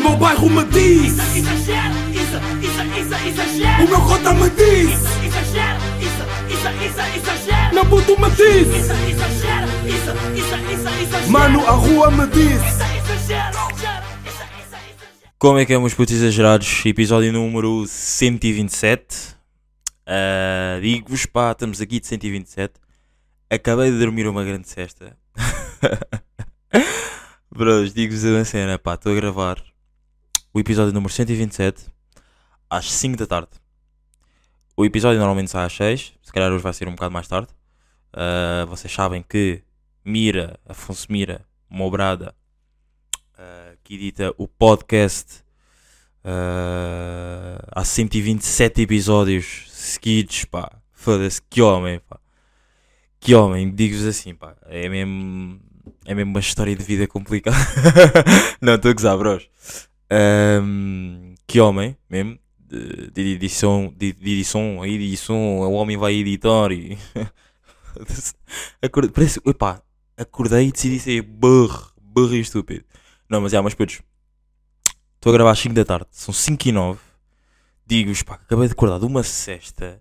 meu 0.00 0.16
bairro 0.16 0.48
me 0.50 0.64
diz 0.64 1.12
Isso, 1.12 1.38
exagero, 1.38 1.94
isso, 2.10 2.36
isso, 2.62 2.82
isso, 2.98 3.14
exagero. 3.28 3.84
O 3.84 3.88
meu 3.88 4.00
cota 4.00 4.32
me 4.34 4.50
diz 4.50 4.90
Isso, 4.90 5.24
exagero, 5.24 5.80
isso, 6.00 6.24
isso, 6.54 6.68
isso, 6.86 7.00
exagero. 7.16 7.74
Meu 7.74 7.86
puto 7.86 8.20
me 8.20 8.30
diz 8.30 8.66
Isso, 8.68 8.92
exagero, 8.92 9.66
isso, 9.86 10.10
isso, 10.34 10.56
isso, 10.72 10.88
exagero. 11.02 11.30
Mano, 11.30 11.66
a 11.66 11.70
rua 11.72 12.10
me 12.10 12.26
diz 12.28 12.60
Isso, 12.62 12.82
exagero. 13.22 13.58
Como 15.38 15.58
é 15.58 15.64
que 15.64 15.72
é, 15.72 15.78
meus 15.78 15.94
putos 15.94 16.14
exagerados? 16.14 16.84
Episódio 16.84 17.32
número 17.32 17.86
127. 17.86 19.34
Ah, 20.06 20.78
Digo-vos, 20.82 21.24
pá, 21.24 21.52
estamos 21.52 21.80
aqui 21.80 21.98
de 21.98 22.06
127. 22.06 22.74
Acabei 23.48 23.90
de 23.90 23.98
dormir 23.98 24.26
uma 24.26 24.44
grande 24.44 24.68
cesta. 24.68 25.16
Bros, 27.50 27.94
digo-vos 27.94 28.22
uma 28.24 28.44
cena, 28.44 28.78
pá, 28.78 28.92
estou 28.94 29.12
a 29.12 29.14
gravar 29.14 29.56
o 30.52 30.58
episódio 30.58 30.92
número 30.92 31.12
127 31.12 31.86
às 32.68 32.90
5 32.90 33.16
da 33.16 33.26
tarde. 33.26 33.50
O 34.76 34.84
episódio 34.84 35.18
normalmente 35.18 35.50
sai 35.50 35.66
às 35.66 35.72
6, 35.72 36.14
se 36.22 36.32
calhar 36.32 36.50
hoje 36.50 36.62
vai 36.62 36.72
ser 36.72 36.88
um 36.88 36.92
bocado 36.92 37.12
mais 37.12 37.28
tarde. 37.28 37.48
Ah, 38.12 38.64
vocês 38.68 38.92
sabem 38.92 39.22
que 39.22 39.62
Mira, 40.04 40.58
Afonso 40.66 41.06
Mira, 41.10 41.44
Mobrada, 41.68 42.34
ah, 43.38 43.74
que 43.84 43.94
edita 43.94 44.34
o 44.36 44.48
podcast 44.48 45.44
ah, 46.24 47.58
há 47.72 47.84
127 47.84 48.82
episódios 48.82 49.66
seguidos, 49.68 50.44
pá. 50.44 50.70
Foda-se, 50.92 51.40
que 51.48 51.62
homem, 51.62 52.00
pá. 52.00 52.18
Que 53.20 53.34
homem, 53.34 53.70
digo-vos 53.70 54.06
assim, 54.06 54.34
pá. 54.34 54.56
É 54.66 54.88
mesmo, 54.88 55.60
é 56.04 56.14
mesmo 56.14 56.32
uma 56.32 56.40
história 56.40 56.74
de 56.74 56.82
vida 56.82 57.06
complicada. 57.06 57.56
Não, 58.60 58.74
estou 58.74 58.90
a 58.90 58.94
gozar, 58.94 59.16
bros. 59.16 59.48
Ahm, 60.10 61.34
que 61.46 61.60
homem, 61.60 61.96
mesmo. 62.08 62.38
De, 62.68 63.10
edição, 63.32 63.92
de, 63.96 64.12
de 64.12 64.30
edição, 64.32 64.86
edição, 64.86 65.36
o 65.60 65.72
homem 65.72 65.96
vai 65.96 66.14
editar 66.14 66.70
e. 66.70 66.96
Acordei, 68.82 69.10
parece, 69.12 69.40
epá, 69.44 69.82
acordei 70.16 70.68
e 70.68 70.72
decidi 70.72 70.98
ser 71.00 71.22
burro, 71.22 71.90
burro 72.00 72.34
e 72.34 72.40
estúpido. 72.40 72.84
Não, 73.28 73.40
mas 73.40 73.52
é, 73.52 73.60
mas 73.60 73.74
putos, 73.74 74.00
estou 75.16 75.30
a 75.30 75.32
gravar 75.34 75.52
às 75.52 75.58
5 75.58 75.74
da 75.74 75.84
tarde, 75.84 76.06
são 76.10 76.32
5 76.32 76.68
e 76.68 76.72
9. 76.72 77.00
Digo-vos, 77.86 78.22
pá, 78.22 78.34
acabei 78.34 78.66
de 78.68 78.72
acordar 78.72 78.98
de 78.98 79.04
uma 79.06 79.22
cesta 79.22 80.00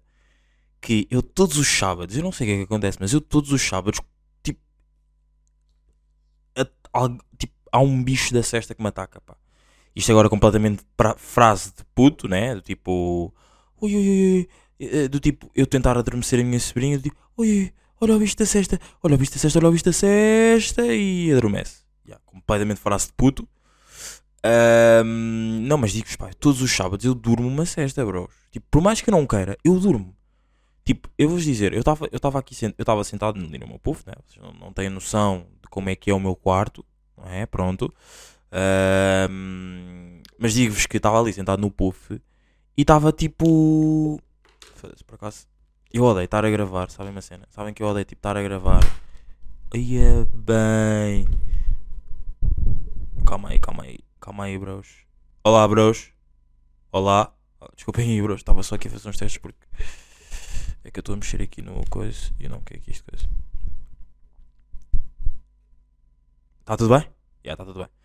que 0.81 1.07
eu 1.11 1.21
todos 1.23 1.57
os 1.57 1.67
sábados, 1.67 2.15
eu 2.17 2.23
não 2.23 2.31
sei 2.31 2.47
o 2.47 2.49
que 2.49 2.53
é 2.55 2.57
que 2.59 2.63
acontece, 2.65 2.97
mas 3.01 3.13
eu 3.13 3.21
todos 3.21 3.51
os 3.51 3.61
sábados, 3.61 3.99
tipo, 4.43 4.59
a- 6.55 6.67
al- 6.93 7.17
tipo 7.37 7.53
há 7.71 7.79
um 7.79 8.03
bicho 8.03 8.33
da 8.33 8.43
cesta 8.43 8.73
que 8.75 8.81
me 8.81 8.89
ataca, 8.89 9.21
pá. 9.21 9.35
Isto 9.95 10.11
agora 10.11 10.29
completamente 10.29 10.83
pra- 10.95 11.15
frase 11.17 11.73
de 11.75 11.83
puto, 11.95 12.27
né? 12.27 12.55
Do 12.55 12.61
tipo, 12.61 13.33
ui, 13.81 13.95
ui, 13.95 14.09
ui, 14.09 14.49
eh, 14.79 15.07
do 15.07 15.19
tipo, 15.19 15.49
eu 15.55 15.65
tentar 15.67 15.97
adormecer 15.97 16.39
a 16.39 16.43
minha 16.43 16.59
sobrinha, 16.59 16.97
do 16.97 17.03
tipo, 17.03 17.17
ui, 17.37 17.49
ui, 17.49 17.73
olha 17.99 18.15
o 18.15 18.19
bicho 18.19 18.37
da 18.37 18.45
cesta, 18.45 18.79
olha 19.03 19.15
o 19.15 19.17
bicho 19.17 19.31
da 19.33 19.37
cesta, 19.39 19.59
olha 19.59 19.69
o 19.69 19.71
bicho 19.71 19.85
da 19.85 19.93
cesta, 19.93 20.85
e 20.87 21.31
adormece. 21.31 21.83
Yeah, 22.05 22.21
completamente 22.25 22.79
frase 22.79 23.07
de 23.07 23.13
puto. 23.13 23.47
Ahm, 24.43 25.61
não, 25.67 25.77
mas 25.77 25.91
digo-vos, 25.91 26.15
pá, 26.15 26.29
todos 26.39 26.61
os 26.61 26.71
sábados 26.71 27.05
eu 27.05 27.13
durmo 27.13 27.47
uma 27.47 27.65
cesta, 27.65 28.05
bros. 28.05 28.29
Tipo, 28.51 28.65
por 28.71 28.81
mais 28.81 29.01
que 29.01 29.09
eu 29.09 29.11
não 29.11 29.27
queira, 29.27 29.57
eu 29.63 29.79
durmo. 29.79 30.15
Tipo, 30.85 31.09
eu 31.17 31.27
vou-vos 31.29 31.45
dizer, 31.45 31.73
eu 31.73 31.79
estava 31.79 32.07
eu 32.11 32.19
tava 32.19 32.39
aqui, 32.39 32.55
eu 32.65 32.73
estava 32.79 33.03
sentado 33.03 33.39
no 33.39 33.49
meu 33.49 33.79
puff, 33.79 34.03
né? 34.07 34.13
Vocês 34.25 34.43
não, 34.43 34.53
não 34.53 34.73
têm 34.73 34.89
noção 34.89 35.45
de 35.61 35.69
como 35.69 35.89
é 35.89 35.95
que 35.95 36.09
é 36.09 36.13
o 36.13 36.19
meu 36.19 36.35
quarto, 36.35 36.83
não 37.17 37.27
é? 37.27 37.45
Pronto. 37.45 37.93
Mas 40.37 40.53
digo-vos 40.53 40.85
que 40.85 40.97
estava 40.97 41.19
ali 41.19 41.33
sentado 41.33 41.61
no 41.61 41.69
puff 41.69 42.13
e 42.77 42.81
estava 42.81 43.11
tipo. 43.11 44.19
Foda-se, 44.75 45.03
por 45.03 45.15
acaso. 45.15 45.47
Eu 45.91 46.03
odeio 46.03 46.25
estar 46.25 46.45
a 46.45 46.49
gravar, 46.49 46.89
sabem 46.89 47.11
uma 47.11 47.21
cena? 47.21 47.47
Sabem 47.49 47.73
que 47.73 47.81
eu 47.83 47.87
odeio 47.87 48.05
tipo 48.05 48.19
estar 48.19 48.37
a 48.37 48.43
gravar. 48.43 48.81
Aí 49.73 49.97
é 49.97 50.25
bem. 50.33 51.27
Calma 53.25 53.49
aí, 53.49 53.59
calma 53.59 53.83
aí, 53.83 53.99
calma 54.19 54.43
aí, 54.45 54.57
bros. 54.57 54.87
Olá, 55.43 55.67
bros. 55.67 56.11
Olá. 56.91 57.33
Ah, 57.59 57.69
Desculpem 57.75 58.09
aí, 58.09 58.21
bros. 58.21 58.39
Estava 58.41 58.63
só 58.63 58.75
aqui 58.75 58.87
a 58.87 58.91
fazer 58.91 59.09
uns 59.09 59.17
testes 59.17 59.41
porque. 59.41 59.65
É 60.83 60.89
que 60.89 60.99
eu 60.99 61.01
estou 61.01 61.13
a 61.13 61.17
mexer 61.17 61.41
aqui 61.41 61.61
no 61.61 61.83
coisa 61.89 62.31
e 62.39 62.47
não 62.47 62.61
quero 62.61 62.79
que 62.79 62.91
isto 62.91 63.03
coisa. 63.03 63.27
Está 66.61 66.77
tudo 66.77 66.97
bem? 66.97 67.05
Já, 67.43 67.51
está 67.51 67.65
tudo 67.65 67.79
bem. 67.79 67.98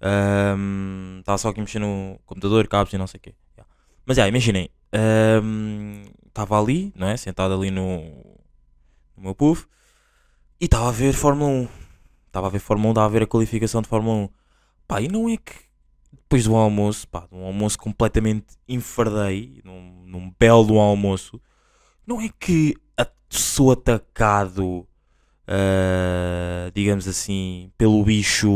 Ahm, 0.00 1.18
Estava 1.20 1.38
só 1.38 1.48
aqui 1.50 1.60
mexer 1.60 1.78
no 1.78 2.18
computador, 2.26 2.66
cabos 2.68 2.92
e 2.92 2.98
não 2.98 3.06
sei 3.06 3.18
o 3.18 3.20
quê. 3.20 3.34
Mas 4.06 4.16
já, 4.16 4.26
imaginem. 4.28 4.70
Estava 6.26 6.60
ali, 6.60 6.92
não 6.96 7.06
é? 7.08 7.16
Sentado 7.16 7.54
ali 7.54 7.70
no, 7.70 8.00
no 9.16 9.22
meu 9.22 9.34
puff. 9.34 9.66
E 10.60 10.66
estava 10.66 10.88
a 10.88 10.92
ver 10.92 11.12
Fórmula 11.14 11.50
1. 11.50 11.68
Estava 12.26 12.46
a 12.46 12.50
ver 12.50 12.58
Fórmula 12.60 12.88
1, 12.88 12.92
estava 12.92 13.06
a 13.06 13.10
ver 13.10 13.22
a 13.22 13.26
qualificação 13.26 13.82
de 13.82 13.88
Fórmula 13.88 14.16
1. 14.16 14.28
Pá, 14.86 15.00
e 15.00 15.08
não 15.08 15.28
é 15.28 15.36
que 15.36 15.54
depois 16.12 16.44
do 16.44 16.54
almoço, 16.56 17.06
pá, 17.08 17.26
de 17.30 17.34
um 17.34 17.44
almoço 17.44 17.78
completamente 17.78 18.46
enfardei, 18.68 19.60
num, 19.64 20.04
num 20.06 20.32
belo 20.38 20.78
almoço, 20.78 21.40
não 22.06 22.20
é 22.20 22.28
que 22.38 22.76
a- 22.98 23.08
sou 23.30 23.72
atacado, 23.72 24.86
ah, 25.46 26.70
digamos 26.74 27.08
assim, 27.08 27.70
pelo 27.78 28.02
bicho. 28.04 28.50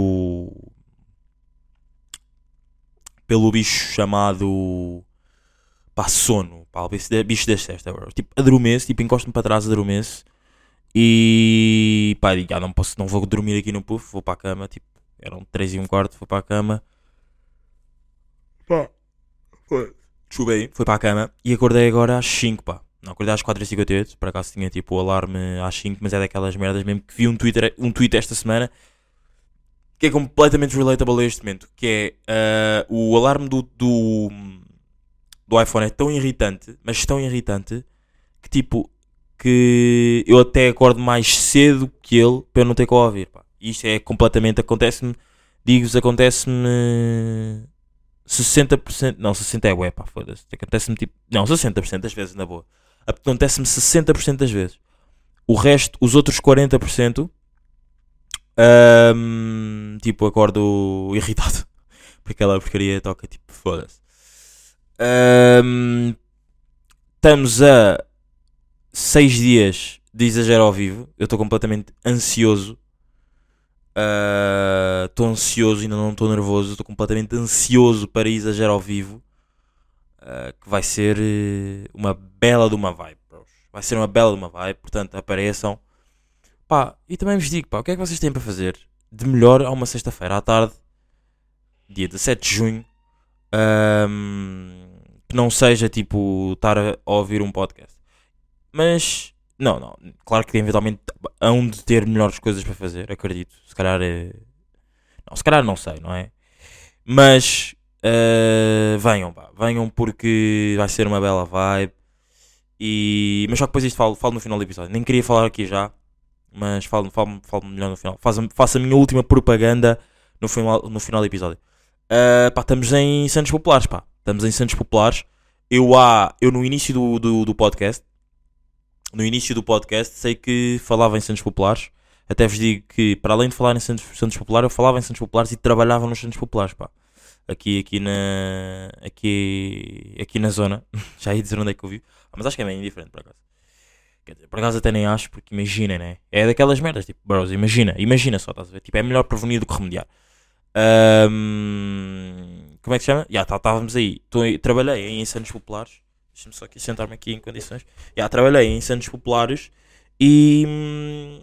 Pelo 3.27 3.51
bicho 3.51 3.93
chamado. 3.95 5.03
pá, 5.95 6.09
sono, 6.09 6.67
pá, 6.73 6.83
o 6.83 6.89
bicho 6.89 7.09
da- 7.11 7.23
bicho 7.23 7.47
da 7.47 7.57
cesta, 7.57 7.93
bro. 7.93 8.11
Tipo, 8.13 8.29
adormeço, 8.37 8.87
tipo, 8.87 9.03
encosto-me 9.03 9.33
para 9.33 9.43
trás, 9.45 9.67
adormeço. 9.67 10.25
E 10.95 12.17
pá, 12.21 12.35
digo, 12.35 12.55
ah, 12.55 12.61
não 12.61 12.73
posso, 12.73 12.95
não 12.99 13.07
vou 13.07 13.25
dormir 13.27 13.59
aqui 13.59 13.73
no 13.73 13.83
puff, 13.83 14.13
vou 14.13 14.23
para 14.23 14.35
a 14.35 14.37
cama, 14.37 14.69
tipo, 14.69 14.87
eram 15.21 15.45
3 15.53 15.75
e 15.75 15.79
um 15.79 15.87
quarto, 15.87 16.17
vou 16.19 16.27
para 16.27 16.39
a 16.39 16.43
cama. 16.43 16.83
Pá, 18.67 18.89
foi. 19.69 19.93
Chubei, 20.31 20.71
fui 20.73 20.85
para 20.85 20.95
a 20.95 20.99
cama 20.99 21.33
e 21.45 21.53
acordei 21.53 21.87
agora 21.89 22.19
às 22.19 22.27
5, 22.27 22.63
pá. 22.65 22.81
Não, 23.03 23.13
acordei 23.13 23.35
às 23.35 23.43
4h58, 23.43 24.17
por 24.17 24.29
acaso 24.29 24.53
tinha 24.53 24.71
tipo 24.71 24.95
o 24.97 25.01
alarme 25.01 25.39
às 25.63 25.75
5, 25.77 25.99
mas 26.01 26.13
é 26.13 26.19
daquelas 26.19 26.57
merdas 26.57 26.83
mesmo 26.85 27.03
que 27.03 27.15
vi 27.15 27.29
um, 27.29 27.37
Twitter, 27.37 27.75
um 27.79 27.93
tweet 27.93 28.17
esta 28.17 28.35
semana 28.35 28.71
que 30.05 30.09
é 30.09 30.11
completamente 30.11 30.77
relatable 30.77 31.23
a 31.23 31.25
este 31.25 31.43
momento, 31.43 31.67
que 31.75 31.87
é 31.87 32.15
ah, 32.29 32.87
o 32.91 33.17
alarme 33.17 33.49
do, 33.49 33.63
do, 33.63 34.29
do 35.49 35.63
iPhone 35.63 35.87
é 35.87 35.89
tão 35.89 36.11
irritante, 36.11 36.79
mas 36.85 37.07
tão 37.07 37.19
irritante, 37.19 37.83
que 38.43 38.51
tipo, 38.51 38.91
que 39.39 40.23
eu 40.27 40.41
até 40.41 40.69
acordo 40.69 41.01
mais 41.01 41.35
cedo 41.35 41.91
que 42.03 42.19
ele 42.19 42.43
para 42.53 42.61
eu 42.61 42.67
não 42.67 42.75
ter 42.75 42.87
que 42.87 42.93
ouvir, 42.93 43.29
pá. 43.29 43.43
Isto 43.59 43.87
é 43.87 43.99
completamente, 43.99 44.61
acontece-me, 44.61 45.15
digo-vos, 45.65 45.97
acontece-me 45.97 47.65
60%, 48.29 49.17
não, 49.19 49.33
60% 49.33 49.65
é 49.65 49.73
ué, 49.73 49.91
pá, 49.91 50.05
foda-se. 50.05 50.45
Acontece-me 50.53 50.97
tipo, 50.99 51.15
não, 51.31 51.45
60% 51.45 52.01
das 52.01 52.13
vezes, 52.13 52.35
na 52.35 52.45
boa. 52.45 52.67
Acontece-me 53.07 53.67
60% 53.67 54.37
das 54.37 54.51
vezes. 54.51 54.79
O 55.47 55.55
resto, 55.55 55.99
os 55.99 56.15
outros 56.15 56.39
40%, 56.41 57.31
ahm, 58.57 59.99
tipo, 60.03 60.27
acordo 60.27 61.11
irritado. 61.15 61.67
Porque 62.23 62.33
aquela 62.33 62.61
porcaria 62.61 63.01
toca, 63.01 63.27
tipo, 63.27 63.53
foda-se. 63.53 64.01
Ahm, 64.99 66.15
estamos 67.17 67.63
a 67.63 68.03
6 68.93 69.33
dias 69.33 70.01
de 70.13 70.25
exagero 70.27 70.63
ao 70.63 70.73
vivo. 70.73 71.09
Eu 71.19 71.25
estou 71.25 71.39
completamente 71.39 71.93
ansioso. 72.05 72.79
Estou 75.07 75.27
ansioso, 75.27 75.83
ainda 75.83 75.97
não 75.97 76.11
estou 76.11 76.29
nervoso. 76.29 76.73
Estou 76.73 76.87
completamente 76.87 77.35
ansioso 77.35 78.09
para 78.09 78.29
exagero 78.29 78.73
ao 78.73 78.81
vivo. 78.81 79.23
Ah, 80.27 80.55
que 80.59 80.69
vai 80.69 80.83
ser 80.83 81.19
eh, 81.21 81.87
uma 81.93 82.15
bela 82.15 82.69
de 82.69 82.75
uma 82.75 82.93
vibe. 82.93 83.19
Vai 83.71 83.83
ser 83.83 83.97
uma 83.97 84.07
bela 84.07 84.31
de 84.31 84.39
uma 84.39 84.49
vibe. 84.49 84.79
Portanto, 84.81 85.15
apareçam. 85.17 85.79
Pá, 86.67 86.97
e 87.09 87.17
também 87.17 87.37
vos 87.37 87.51
digo, 87.51 87.69
pá, 87.69 87.79
o 87.79 87.85
que 87.85 87.93
é 87.93 87.95
que 87.95 88.01
vocês 88.01 88.19
têm 88.19 88.33
para 88.33 88.41
fazer 88.41 88.79
de 89.11 89.27
melhor 89.27 89.63
a 89.63 89.71
uma 89.71 89.87
sexta-feira 89.87 90.37
à 90.37 90.41
tarde, 90.41 90.73
dia 91.89 92.09
17 92.09 92.43
de 92.43 92.57
junho, 92.57 92.85
ahm, 93.53 94.99
que 95.29 95.37
não 95.37 95.51
seja 95.51 95.89
tipo 95.89 96.53
estar 96.55 96.77
a 96.79 96.97
ouvir 97.07 97.43
um 97.43 97.53
podcast. 97.53 97.97
Mas, 98.73 99.33
não, 99.59 99.79
não, 99.79 99.97
claro 100.25 100.47
que 100.47 100.59
eventualmente 100.59 101.01
hão 101.41 101.67
de 101.69 101.85
ter 101.85 102.07
melhores 102.07 102.39
coisas 102.39 102.65
para 102.65 102.75
fazer, 102.75 103.13
acredito. 103.13 103.55
Se 103.67 103.75
calhar 103.75 104.01
é. 104.03 104.33
Não, 105.29 105.37
se 105.37 105.45
calhar 105.45 105.63
não 105.63 105.77
sei, 105.77 106.01
não 106.01 106.13
é? 106.13 106.31
Mas 107.05 107.77
ah, 108.05 108.99
venham, 108.99 109.33
pá, 109.33 109.51
venham 109.59 109.89
porque 109.89 110.75
vai 110.77 110.89
ser 110.89 111.07
uma 111.07 111.21
bela 111.21 111.45
vibe. 111.45 111.93
E... 112.79 113.47
Mas 113.49 113.59
só 113.59 113.67
que 113.67 113.71
depois 113.71 113.85
isto 113.85 113.97
falo, 113.97 114.15
falo 114.15 114.35
no 114.35 114.41
final 114.41 114.59
do 114.59 114.65
episódio. 114.65 114.93
Nem 114.93 115.03
queria 115.03 115.23
falar 115.25 115.47
aqui 115.47 115.67
já, 115.67 115.91
mas 116.55 116.85
falo, 116.85 117.11
falo, 117.11 117.41
falo 117.43 117.67
melhor 117.67 117.91
no 117.91 117.97
final. 117.97 118.17
Faço, 118.21 118.49
faço 118.55 118.79
a 118.79 118.81
minha 118.81 118.97
última 118.97 119.23
propaganda 119.23 119.99
no 120.41 120.49
final, 120.49 120.83
no 120.89 121.01
final 121.01 121.21
do 121.21 121.27
episódio. 121.27 121.59
Ah, 122.09 122.51
pá, 122.51 122.61
estamos 122.61 122.93
em 122.93 123.29
Santos 123.29 123.51
Populares, 123.51 123.87
pá. 123.87 124.05
Estamos 124.19 124.45
em 124.45 124.51
Santos 124.51 124.75
Populares. 124.75 125.25
Eu, 125.71 125.97
há, 125.97 126.35
eu 126.41 126.53
no 126.53 126.65
início 126.65 126.95
do, 126.95 127.19
do, 127.19 127.45
do 127.45 127.55
podcast, 127.55 128.05
no 129.13 129.25
início 129.25 129.55
do 129.55 129.63
podcast, 129.63 130.15
sei 130.15 130.35
que 130.35 130.81
falava 130.83 131.17
em 131.19 131.21
Santos 131.21 131.43
Populares. 131.43 131.91
Até 132.29 132.47
vos 132.47 132.59
digo 132.59 132.87
que, 132.89 133.17
para 133.17 133.35
além 133.35 133.49
de 133.49 133.55
falar 133.55 133.77
em 133.77 133.81
Santos, 133.81 134.05
Santos 134.17 134.37
Populares, 134.37 134.65
eu 134.65 134.71
falava 134.71 134.99
em 134.99 135.03
Santos 135.03 135.21
Populares 135.21 135.53
e 135.53 135.57
trabalhava 135.57 136.07
nos 136.07 136.19
Santos 136.21 136.39
Populares, 136.39 136.75
pá. 136.75 136.91
Aqui, 137.47 137.81
aqui 137.81 138.01
na, 138.01 138.91
aqui, 139.03 140.17
aqui 140.21 140.39
na 140.39 140.49
zona. 140.51 140.85
Já 141.19 141.35
ia 141.35 141.43
dizer 141.43 141.59
onde 141.59 141.71
é 141.73 141.75
que 141.75 141.85
eu 141.85 141.91
vivo. 141.91 142.05
Mas 142.37 142.47
acho 142.47 142.57
que 142.57 142.63
é 142.63 142.65
bem 142.65 142.79
indiferente, 142.79 143.11
por 143.11 143.21
acaso. 143.21 143.37
Por 144.49 144.59
acaso 144.59 144.79
até 144.79 144.93
nem 144.93 145.07
acho, 145.07 145.31
porque 145.31 145.55
imagina, 145.55 145.99
né? 145.99 146.19
É 146.31 146.47
daquelas 146.47 146.81
merdas, 146.81 147.07
tipo, 147.07 147.21
bros, 147.25 147.53
imagina, 147.53 147.95
imagina 147.99 148.39
só, 148.39 148.51
estás 148.51 148.69
a 148.69 148.73
ver? 148.73 148.81
Tipo, 148.81 148.99
é 148.99 149.03
melhor 149.03 149.25
prevenir 149.25 149.61
do 149.61 149.67
que 149.67 149.75
remediar. 149.75 150.07
Ahm, 150.75 152.77
como 152.83 152.95
é 152.95 152.99
que 152.99 153.05
se 153.05 153.07
chama? 153.07 153.27
Já, 153.31 153.43
estávamos 153.43 153.97
aí. 153.97 154.21
Tô, 154.31 154.41
trabalhei 154.61 155.09
em 155.09 155.25
Santos 155.25 155.51
Populares. 155.53 156.01
Deixa-me 156.35 156.55
só 156.55 156.65
aqui 156.65 156.81
sentar-me 156.81 157.15
aqui 157.15 157.33
em 157.33 157.41
condições. 157.41 157.87
Já, 158.17 158.29
trabalhei 158.29 158.69
em 158.69 158.81
Santos 158.81 159.09
Populares 159.09 159.71
e. 160.21 160.65
hum, 160.67 161.41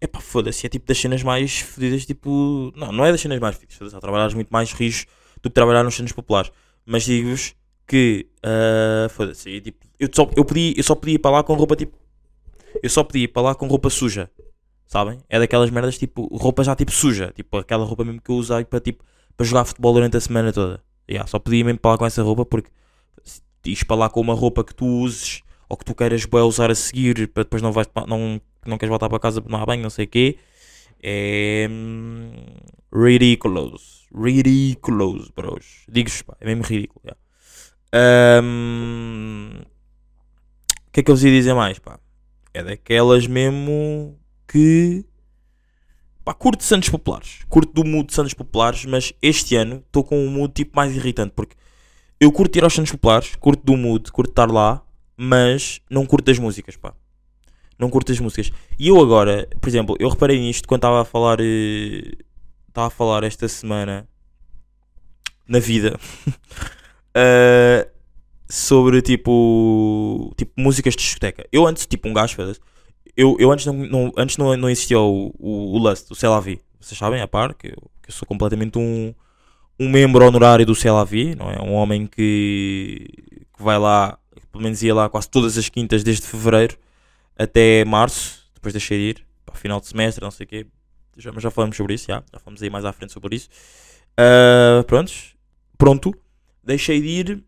Epá, 0.00 0.20
foda-se, 0.20 0.66
é 0.66 0.68
tipo 0.68 0.84
das 0.84 0.98
cenas 0.98 1.22
mais 1.22 1.60
fodidas, 1.60 2.04
tipo. 2.04 2.72
Não, 2.76 2.90
não 2.90 3.04
é 3.04 3.12
das 3.12 3.20
cenas 3.20 3.38
mais 3.38 3.54
fodidas, 3.54 3.76
foda-se, 3.76 3.96
há 3.96 4.34
muito 4.34 4.50
mais 4.50 4.72
rijos 4.72 5.06
do 5.40 5.48
que 5.48 5.54
trabalhar 5.54 5.84
nos 5.84 5.94
Santos 5.94 6.12
Populares. 6.12 6.50
Mas 6.84 7.04
digo-vos 7.04 7.54
que. 7.86 8.26
ah, 8.42 9.08
foda-se, 9.10 9.60
tipo, 9.60 9.86
eu, 9.98 10.08
só, 10.12 10.28
eu, 10.36 10.44
podia, 10.44 10.74
eu 10.76 10.82
só 10.82 10.94
podia 10.94 11.14
ir 11.14 11.18
para 11.18 11.30
lá 11.30 11.42
com 11.42 11.54
roupa 11.54 11.76
tipo. 11.76 11.96
Eu 12.82 12.90
só 12.90 13.04
podia 13.04 13.24
ir 13.24 13.28
para 13.28 13.42
lá 13.42 13.54
com 13.54 13.66
roupa 13.66 13.90
suja. 13.90 14.30
Sabem? 14.86 15.18
É 15.28 15.38
daquelas 15.38 15.70
merdas 15.70 15.98
tipo. 15.98 16.26
Roupa 16.36 16.64
já 16.64 16.74
tipo 16.74 16.90
suja. 16.90 17.32
Tipo 17.34 17.58
aquela 17.58 17.84
roupa 17.84 18.04
mesmo 18.04 18.20
que 18.20 18.30
eu 18.30 18.36
usei 18.36 18.64
para 18.64 18.80
tipo. 18.80 19.04
Para 19.36 19.46
jogar 19.46 19.64
futebol 19.64 19.94
durante 19.94 20.16
a 20.16 20.20
semana 20.20 20.52
toda. 20.52 20.82
Yeah, 21.08 21.26
só 21.28 21.38
podia 21.38 21.64
mesmo 21.64 21.78
para 21.78 21.92
lá 21.92 21.98
com 21.98 22.06
essa 22.06 22.22
roupa 22.22 22.44
porque. 22.44 22.70
Se 23.24 23.40
ires 23.64 23.84
para 23.84 23.96
lá 23.96 24.10
com 24.10 24.20
uma 24.20 24.34
roupa 24.34 24.64
que 24.64 24.74
tu 24.74 24.84
uses 24.84 25.42
ou 25.68 25.76
que 25.76 25.84
tu 25.84 25.94
queiras 25.94 26.24
bué 26.24 26.42
usar 26.42 26.70
a 26.70 26.74
seguir 26.74 27.28
para 27.28 27.44
depois 27.44 27.62
não 27.62 27.72
vais 27.72 27.88
não, 28.08 28.40
não 28.66 28.76
queres 28.76 28.90
voltar 28.90 29.08
para 29.08 29.18
casa 29.20 29.40
para 29.40 29.50
tomar 29.50 29.64
banho, 29.64 29.82
não 29.82 29.90
sei 29.90 30.04
o 30.04 30.08
quê. 30.08 30.38
É. 31.02 31.68
hum, 31.70 32.32
Ridiculous. 32.92 34.06
Ridiculous, 34.14 35.30
bros. 35.30 35.84
Digo-vos, 35.88 36.22
pá, 36.22 36.36
é 36.40 36.46
mesmo 36.46 36.62
ridículo. 36.64 37.00
yeah. 37.04 37.21
Ahm, 37.92 39.62
O 40.88 40.92
que 40.92 41.00
é 41.00 41.02
que 41.02 41.10
eu 41.10 41.14
vos 41.14 41.24
ia 41.24 41.30
dizer 41.30 41.54
mais, 41.54 41.78
pá? 41.78 41.98
É 42.54 42.62
daquelas 42.62 43.26
mesmo 43.26 44.18
que. 44.46 45.04
Pá, 46.24 46.32
curto 46.34 46.62
Santos 46.62 46.88
Populares. 46.88 47.40
Curto 47.48 47.72
do 47.72 47.84
mood 47.84 48.06
de 48.08 48.14
Santos 48.14 48.34
Populares, 48.34 48.84
mas 48.84 49.12
este 49.20 49.56
ano 49.56 49.82
estou 49.86 50.04
com 50.04 50.18
um 50.24 50.30
mood 50.30 50.52
tipo 50.54 50.76
mais 50.76 50.94
irritante 50.94 51.32
porque 51.34 51.56
eu 52.20 52.30
curto 52.30 52.56
ir 52.56 52.62
aos 52.64 52.74
Santos 52.74 52.92
Populares, 52.92 53.34
curto 53.36 53.64
do 53.64 53.76
mood, 53.76 54.10
curto 54.12 54.30
estar 54.30 54.50
lá, 54.50 54.82
mas 55.16 55.80
não 55.90 56.06
curto 56.06 56.26
das 56.26 56.38
músicas, 56.38 56.76
pá. 56.76 56.94
Não 57.78 57.90
curto 57.90 58.12
as 58.12 58.20
músicas. 58.20 58.52
E 58.78 58.88
eu 58.88 59.00
agora, 59.00 59.48
por 59.60 59.68
exemplo, 59.68 59.96
eu 59.98 60.08
reparei 60.08 60.38
nisto 60.38 60.68
quando 60.68 60.78
estava 60.80 61.00
a 61.02 61.04
falar. 61.04 61.38
eh, 61.40 62.12
Estava 62.68 62.86
a 62.86 62.90
falar 62.90 63.22
esta 63.24 63.46
semana 63.48 64.08
na 65.46 65.58
vida 65.58 65.98
eh, 67.14 67.88
sobre 68.48 69.02
tipo. 69.02 70.32
Tipo 70.36 70.52
músicas 70.56 70.94
de 70.94 71.02
discoteca. 71.02 71.46
Eu 71.52 71.66
antes, 71.66 71.86
tipo, 71.86 72.08
um 72.08 72.12
gajo, 72.12 72.36
eu, 73.16 73.36
eu 73.38 73.50
antes, 73.52 73.66
não, 73.66 73.74
não- 73.74 74.12
antes 74.16 74.36
não, 74.36 74.56
não 74.56 74.70
existia 74.70 74.98
o, 75.00 75.34
o, 75.38 75.74
o 75.76 75.78
Lust, 75.78 76.10
o 76.10 76.14
Celavi. 76.14 76.60
Vocês 76.80 76.98
sabem, 76.98 77.20
a 77.20 77.28
par, 77.28 77.54
que 77.54 77.68
eu, 77.68 77.90
que 78.02 78.10
eu 78.10 78.14
sou 78.14 78.26
completamente 78.26 78.78
um, 78.78 79.14
um 79.78 79.88
membro 79.90 80.24
honorário 80.26 80.66
do 80.66 80.74
Celavi, 80.74 81.34
não 81.34 81.50
é? 81.50 81.60
Um 81.62 81.72
homem 81.74 82.06
que, 82.06 83.06
que 83.56 83.62
vai 83.62 83.78
lá, 83.78 84.18
pelo 84.50 84.64
menos 84.64 84.82
ia 84.82 84.94
lá 84.94 85.08
quase 85.08 85.28
todas 85.30 85.58
as 85.58 85.68
quintas 85.68 86.02
desde 86.04 86.26
fevereiro 86.26 86.76
até 87.38 87.84
março, 87.84 88.44
depois 88.54 88.72
deixei 88.72 88.98
de 88.98 89.04
ir, 89.20 89.26
para 89.46 89.54
final 89.56 89.80
de 89.80 89.86
semestre, 89.88 90.22
não 90.24 90.30
sei 90.30 90.44
o 90.44 90.48
quê. 90.48 90.66
Já, 91.16 91.32
mas 91.32 91.42
já 91.42 91.50
falamos 91.50 91.76
sobre 91.76 91.94
isso, 91.94 92.06
já, 92.08 92.22
já 92.32 92.38
falamos 92.40 92.62
aí 92.62 92.70
mais 92.70 92.84
à 92.84 92.92
frente 92.92 93.12
sobre 93.12 93.36
isso. 93.36 93.48
Ah, 94.16 94.84
prontos, 94.86 95.34
pronto, 95.78 96.14
deixei 96.64 97.00
de 97.00 97.08
ir 97.08 97.44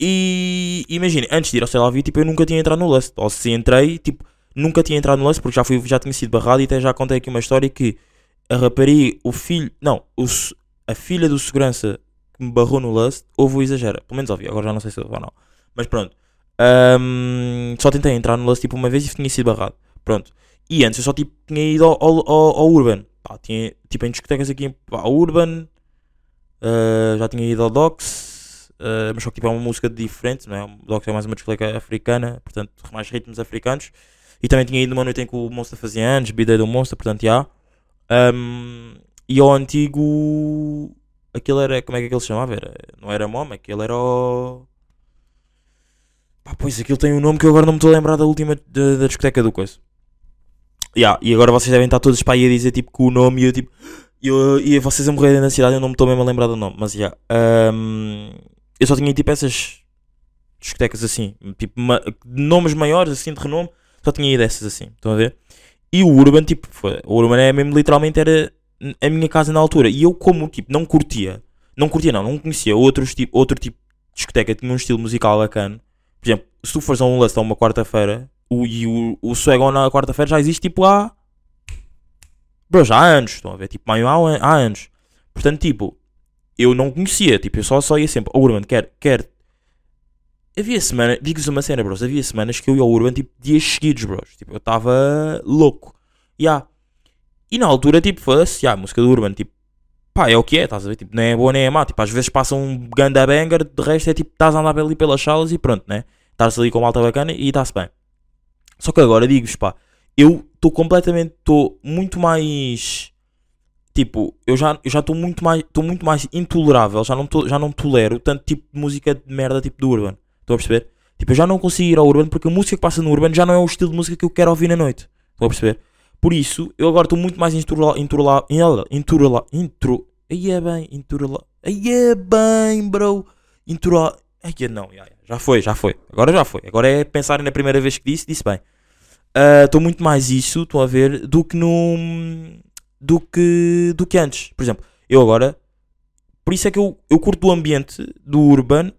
e 0.00 0.84
imagina, 0.88 1.26
antes 1.30 1.50
de 1.50 1.58
ir 1.58 1.62
ao 1.62 1.68
Celavi, 1.68 2.02
tipo, 2.02 2.20
eu 2.20 2.24
nunca 2.24 2.46
tinha 2.46 2.58
entrado 2.58 2.78
no 2.78 2.88
Lust, 2.88 3.12
ou 3.16 3.28
se 3.28 3.50
entrei, 3.50 3.98
tipo, 3.98 4.24
nunca 4.56 4.82
tinha 4.82 4.98
entrado 4.98 5.18
no 5.18 5.26
Lust 5.26 5.40
porque 5.42 5.56
já, 5.56 5.64
fui, 5.64 5.80
já 5.84 5.98
tinha 5.98 6.12
sido 6.12 6.30
barrado 6.30 6.60
e 6.62 6.64
até 6.64 6.80
já 6.80 6.94
contei 6.94 7.18
aqui 7.18 7.28
uma 7.28 7.38
história 7.40 7.68
que 7.68 7.96
a 8.48 8.56
rapariga, 8.56 9.18
o 9.24 9.32
filho, 9.32 9.70
não, 9.80 10.02
o 10.16 10.24
a 10.86 10.94
filha 10.94 11.28
do 11.28 11.38
segurança 11.38 12.00
que 12.36 12.42
me 12.44 12.50
barrou 12.50 12.80
no 12.80 12.90
Lust, 12.90 13.24
houve 13.36 13.56
o 13.58 13.62
exagero, 13.62 14.02
pelo 14.08 14.16
menos 14.16 14.30
ouvi, 14.30 14.48
agora 14.48 14.66
já 14.66 14.72
não 14.72 14.80
sei 14.80 14.90
se 14.90 15.00
houve 15.00 15.14
ou 15.14 15.20
não, 15.20 15.32
mas 15.74 15.86
pronto. 15.86 16.16
Ahm, 16.58 17.74
só 17.78 17.90
tentei 17.90 18.12
entrar 18.12 18.36
no 18.36 18.44
Lust 18.44 18.60
tipo 18.62 18.76
uma 18.76 18.90
vez 18.90 19.06
e 19.06 19.14
tinha 19.14 19.28
sido 19.30 19.46
barrado, 19.46 19.74
pronto. 20.04 20.32
E 20.68 20.84
antes 20.84 20.98
eu 20.98 21.04
só 21.04 21.12
tipo 21.12 21.32
tinha 21.46 21.62
ido 21.72 21.84
ao, 21.84 21.96
ao, 22.02 22.28
ao- 22.30 22.56
ao 22.58 22.70
Urban, 22.70 23.04
Pá, 23.22 23.38
tinha, 23.38 23.72
tipo 23.88 24.06
em 24.06 24.10
discotecas 24.10 24.48
aqui, 24.50 24.74
ao 24.90 25.12
Urban, 25.14 25.68
ah, 26.62 27.16
já 27.18 27.28
tinha 27.28 27.44
ido 27.48 27.62
ao 27.62 27.70
Docs, 27.70 28.29
ah, 28.80 29.12
mas 29.14 29.22
só 29.22 29.30
que 29.30 29.34
tipo 29.36 29.46
é 29.46 29.50
uma 29.50 29.60
música 29.60 29.88
diferente, 29.88 30.48
não 30.48 30.56
é? 30.56 30.64
O 30.64 30.86
Docs 30.86 31.06
é 31.06 31.12
mais 31.12 31.26
uma 31.26 31.34
discoteca 31.34 31.76
africana, 31.76 32.40
portanto 32.42 32.72
mais 32.92 33.10
ritmos 33.10 33.38
africanos. 33.38 33.92
E 34.42 34.48
também 34.48 34.64
tinha 34.64 34.82
ido 34.82 34.90
numa 34.90 35.04
noite 35.04 35.20
em 35.20 35.26
que 35.26 35.36
o 35.36 35.50
Monster 35.50 35.78
fazia 35.78 36.06
anos, 36.06 36.30
Bidei 36.30 36.56
do 36.56 36.66
Monster, 36.66 36.96
portanto 36.96 37.22
já. 37.22 37.46
Ahm, 38.08 38.94
e 39.28 39.38
ao 39.38 39.52
antigo. 39.52 40.90
Aquilo 41.32 41.60
era. 41.60 41.80
Como 41.82 41.96
é 41.96 42.00
que 42.00 42.06
aquilo 42.06 42.20
se 42.20 42.28
chamava? 42.28 42.54
Era, 42.54 42.74
não 43.00 43.12
era 43.12 43.28
MOM, 43.28 43.52
aquilo 43.52 43.82
era 43.82 43.94
o. 43.94 44.66
Pá, 46.42 46.54
pois 46.58 46.80
aquilo 46.80 46.98
tem 46.98 47.12
um 47.12 47.20
nome 47.20 47.38
que 47.38 47.46
eu 47.46 47.50
agora 47.50 47.66
não 47.66 47.74
me 47.74 47.76
estou 47.76 47.90
a 47.90 47.94
lembrar 47.94 48.16
da 48.16 48.24
última. 48.24 48.56
da, 48.66 48.96
da 48.96 49.06
discoteca 49.06 49.42
do 49.42 49.52
coisa. 49.52 49.78
Ya, 50.96 51.18
e 51.22 51.32
agora 51.32 51.52
vocês 51.52 51.70
devem 51.70 51.84
estar 51.84 52.00
todos 52.00 52.22
para 52.22 52.34
aí 52.34 52.46
a 52.46 52.48
dizer 52.48 52.72
tipo 52.72 52.90
que 52.92 53.02
o 53.02 53.10
nome 53.10 53.42
e 53.42 53.44
eu 53.44 53.52
tipo. 53.52 53.70
E, 54.22 54.28
eu, 54.28 54.58
e 54.58 54.78
vocês 54.80 55.08
a 55.08 55.12
morrerem 55.12 55.40
na 55.40 55.50
cidade 55.50 55.74
eu 55.74 55.80
não 55.80 55.88
me 55.88 55.94
estou 55.94 56.06
mesmo 56.06 56.22
a 56.22 56.24
lembrar 56.24 56.46
do 56.46 56.56
nome, 56.56 56.76
mas 56.78 56.92
já. 56.92 57.14
ahm, 57.28 58.32
eu 58.80 58.86
só 58.86 58.96
tinha 58.96 59.12
tipo 59.12 59.30
essas 59.30 59.80
discotecas 60.58 61.04
assim, 61.04 61.34
tipo 61.58 61.80
ma- 61.80 62.00
nomes 62.24 62.74
maiores 62.74 63.12
assim 63.12 63.32
de 63.32 63.40
renome, 63.40 63.68
só 64.02 64.10
tinha 64.10 64.32
ido 64.32 64.42
essas 64.42 64.66
assim, 64.66 64.86
estão 64.94 65.12
a 65.12 65.16
ver? 65.16 65.36
E 65.92 66.02
o 66.02 66.08
Urban, 66.08 66.42
tipo, 66.44 66.68
foi, 66.70 67.00
o 67.04 67.16
Urban 67.16 67.40
é 67.40 67.52
mesmo 67.52 67.76
literalmente 67.76 68.18
era 68.20 68.52
a 69.00 69.10
minha 69.10 69.28
casa 69.28 69.52
na 69.52 69.58
altura. 69.60 69.88
E 69.88 70.02
eu, 70.04 70.14
como 70.14 70.48
tipo, 70.48 70.72
não 70.72 70.84
curtia, 70.84 71.42
não 71.76 71.88
curtia, 71.88 72.12
não, 72.12 72.22
não 72.22 72.38
conhecia 72.38 72.76
outros, 72.76 73.14
tipo, 73.14 73.36
outro 73.36 73.58
tipo 73.58 73.76
de 73.76 74.14
discoteca, 74.16 74.54
tinha 74.54 74.72
um 74.72 74.76
estilo 74.76 74.98
musical 74.98 75.38
bacana. 75.38 75.80
Por 76.20 76.28
exemplo, 76.28 76.46
se 76.64 76.72
tu 76.72 76.80
fores 76.80 77.00
a 77.00 77.04
um 77.04 77.18
lust 77.18 77.36
a 77.36 77.40
uma 77.40 77.56
quarta-feira, 77.56 78.30
o, 78.48 78.66
e 78.66 78.86
o, 78.86 79.18
o 79.20 79.34
Swaggon 79.34 79.70
na 79.72 79.90
quarta-feira 79.90 80.28
já 80.28 80.40
existe 80.40 80.60
tipo 80.62 80.84
há. 80.84 81.12
Bro, 82.68 82.84
já 82.84 82.96
há 82.96 83.04
anos, 83.04 83.32
estão 83.32 83.52
a 83.52 83.56
ver? 83.56 83.68
Tipo, 83.68 83.90
há 83.90 84.54
anos. 84.54 84.88
Portanto, 85.34 85.60
tipo, 85.60 85.96
eu 86.60 86.74
não 86.74 86.90
conhecia, 86.90 87.38
tipo, 87.38 87.58
eu 87.58 87.64
só, 87.64 87.80
só 87.80 87.98
ia 87.98 88.06
sempre 88.06 88.30
ao 88.34 88.42
Urban, 88.42 88.62
quer, 88.62 88.92
quer. 89.00 89.28
Havia 90.58 90.80
semana, 90.80 91.18
digo-vos 91.22 91.48
uma 91.48 91.62
cena, 91.62 91.82
bros, 91.82 92.02
havia 92.02 92.22
semanas 92.22 92.60
que 92.60 92.68
eu 92.68 92.76
ia 92.76 92.82
ao 92.82 92.90
Urban, 92.90 93.12
tipo, 93.12 93.30
dias 93.40 93.62
seguidos, 93.62 94.04
bros. 94.04 94.36
Tipo, 94.36 94.52
eu 94.52 94.58
estava 94.58 95.40
louco. 95.44 95.94
Yeah. 96.38 96.66
E 97.50 97.56
na 97.56 97.66
altura, 97.66 98.00
tipo, 98.00 98.20
foda-se, 98.20 98.66
yeah, 98.66 98.78
a 98.78 98.80
música 98.80 99.00
do 99.00 99.08
Urban, 99.08 99.32
tipo, 99.32 99.52
pá, 100.12 100.30
é 100.30 100.36
o 100.36 100.44
que 100.44 100.58
é, 100.58 100.64
estás 100.64 100.84
a 100.84 100.88
ver? 100.90 100.96
Tipo, 100.96 101.16
nem 101.16 101.32
é 101.32 101.36
boa 101.36 101.52
nem 101.52 101.62
é 101.62 101.70
má. 101.70 101.84
Tipo, 101.86 102.02
às 102.02 102.10
vezes 102.10 102.28
passa 102.28 102.54
um 102.54 102.88
ganda 102.94 103.26
banger, 103.26 103.64
de 103.64 103.82
resto 103.82 104.10
é 104.10 104.14
tipo, 104.14 104.30
estás 104.32 104.54
a 104.54 104.60
andar 104.60 104.78
ali 104.78 104.94
pelas 104.94 105.20
salas 105.22 105.52
e 105.52 105.58
pronto, 105.58 105.84
né? 105.88 106.04
Estás 106.32 106.58
ali 106.58 106.70
com 106.70 106.80
malta 106.80 107.00
bacana 107.00 107.32
e 107.32 107.48
está-se 107.48 107.72
bem. 107.72 107.88
Só 108.78 108.92
que 108.92 109.00
agora, 109.00 109.26
digo-vos, 109.26 109.56
pá, 109.56 109.74
eu 110.16 110.46
estou 110.54 110.70
completamente, 110.70 111.34
estou 111.38 111.78
muito 111.82 112.18
mais. 112.18 113.12
Tipo, 114.00 114.34
eu 114.46 114.56
já 114.56 114.80
eu 114.82 114.90
já 114.90 115.00
estou 115.00 115.14
muito 115.14 115.44
mais, 115.44 115.60
estou 115.60 115.84
muito 115.84 116.06
mais 116.06 116.26
intolerável, 116.32 117.04
já 117.04 117.14
não, 117.14 117.26
tô, 117.26 117.46
já 117.46 117.58
não 117.58 117.70
tolero 117.70 118.18
tanto 118.18 118.42
tipo 118.46 118.64
de 118.72 118.80
música 118.80 119.14
de 119.14 119.22
merda 119.26 119.60
tipo 119.60 119.78
do 119.78 119.90
Urban. 119.90 120.16
Estão 120.40 120.54
a 120.54 120.56
perceber? 120.56 120.86
Tipo, 121.18 121.32
eu 121.32 121.36
já 121.36 121.46
não 121.46 121.58
consigo 121.58 121.90
ir 121.90 121.98
ao 121.98 122.06
Urban 122.06 122.26
porque 122.26 122.48
a 122.48 122.50
música 122.50 122.78
que 122.78 122.80
passa 122.80 123.02
no 123.02 123.10
Urban 123.10 123.34
já 123.34 123.44
não 123.44 123.52
é 123.52 123.58
o 123.58 123.64
estilo 123.66 123.90
de 123.90 123.96
música 123.98 124.16
que 124.16 124.24
eu 124.24 124.30
quero 124.30 124.48
ouvir 124.48 124.68
na 124.68 124.76
noite. 124.76 125.06
Estão 125.32 125.44
a 125.44 125.50
perceber? 125.50 125.80
Por 126.18 126.32
isso, 126.32 126.72
eu 126.78 126.88
agora 126.88 127.04
estou 127.04 127.18
muito 127.18 127.38
mais 127.38 127.52
introla, 127.52 127.98
introla, 127.98 128.42
introla, 128.90 129.44
intro, 129.52 130.06
aí 130.30 130.50
é 130.50 130.60
bem, 130.62 130.88
introla, 130.90 131.44
aí 131.62 131.90
é 131.90 132.14
bem, 132.14 132.88
bro, 132.88 133.26
introla, 133.66 134.16
aí 134.42 134.54
é 134.62 134.68
não, 134.68 134.88
já, 134.94 135.06
já 135.28 135.38
foi, 135.38 135.60
já 135.60 135.74
foi, 135.74 135.94
agora 136.10 136.32
já 136.32 136.44
foi, 136.44 136.62
agora 136.66 136.88
é 136.88 137.04
pensar 137.04 137.42
na 137.42 137.52
primeira 137.52 137.82
vez 137.82 137.98
que 137.98 138.10
disse, 138.10 138.26
disse 138.26 138.42
bem. 138.42 138.60
Estou 139.64 139.80
muito 139.80 140.02
mais 140.02 140.30
isso, 140.30 140.62
estou 140.62 140.82
a 140.82 140.86
ver, 140.86 141.26
do 141.26 141.44
que 141.44 141.56
no, 141.56 141.96
do 143.00 143.20
que, 143.20 143.94
do 143.96 144.06
que 144.06 144.18
antes. 144.18 144.52
Por 144.56 144.62
exemplo, 144.62 144.84
eu 145.08 145.20
agora, 145.20 145.56
por 146.44 146.52
isso 146.52 146.68
é 146.68 146.70
que 146.70 146.78
eu, 146.78 146.98
eu 147.08 147.18
curto 147.18 147.46
o 147.48 147.50
ambiente 147.50 148.06
do 148.24 148.40
Urban, 148.40 148.92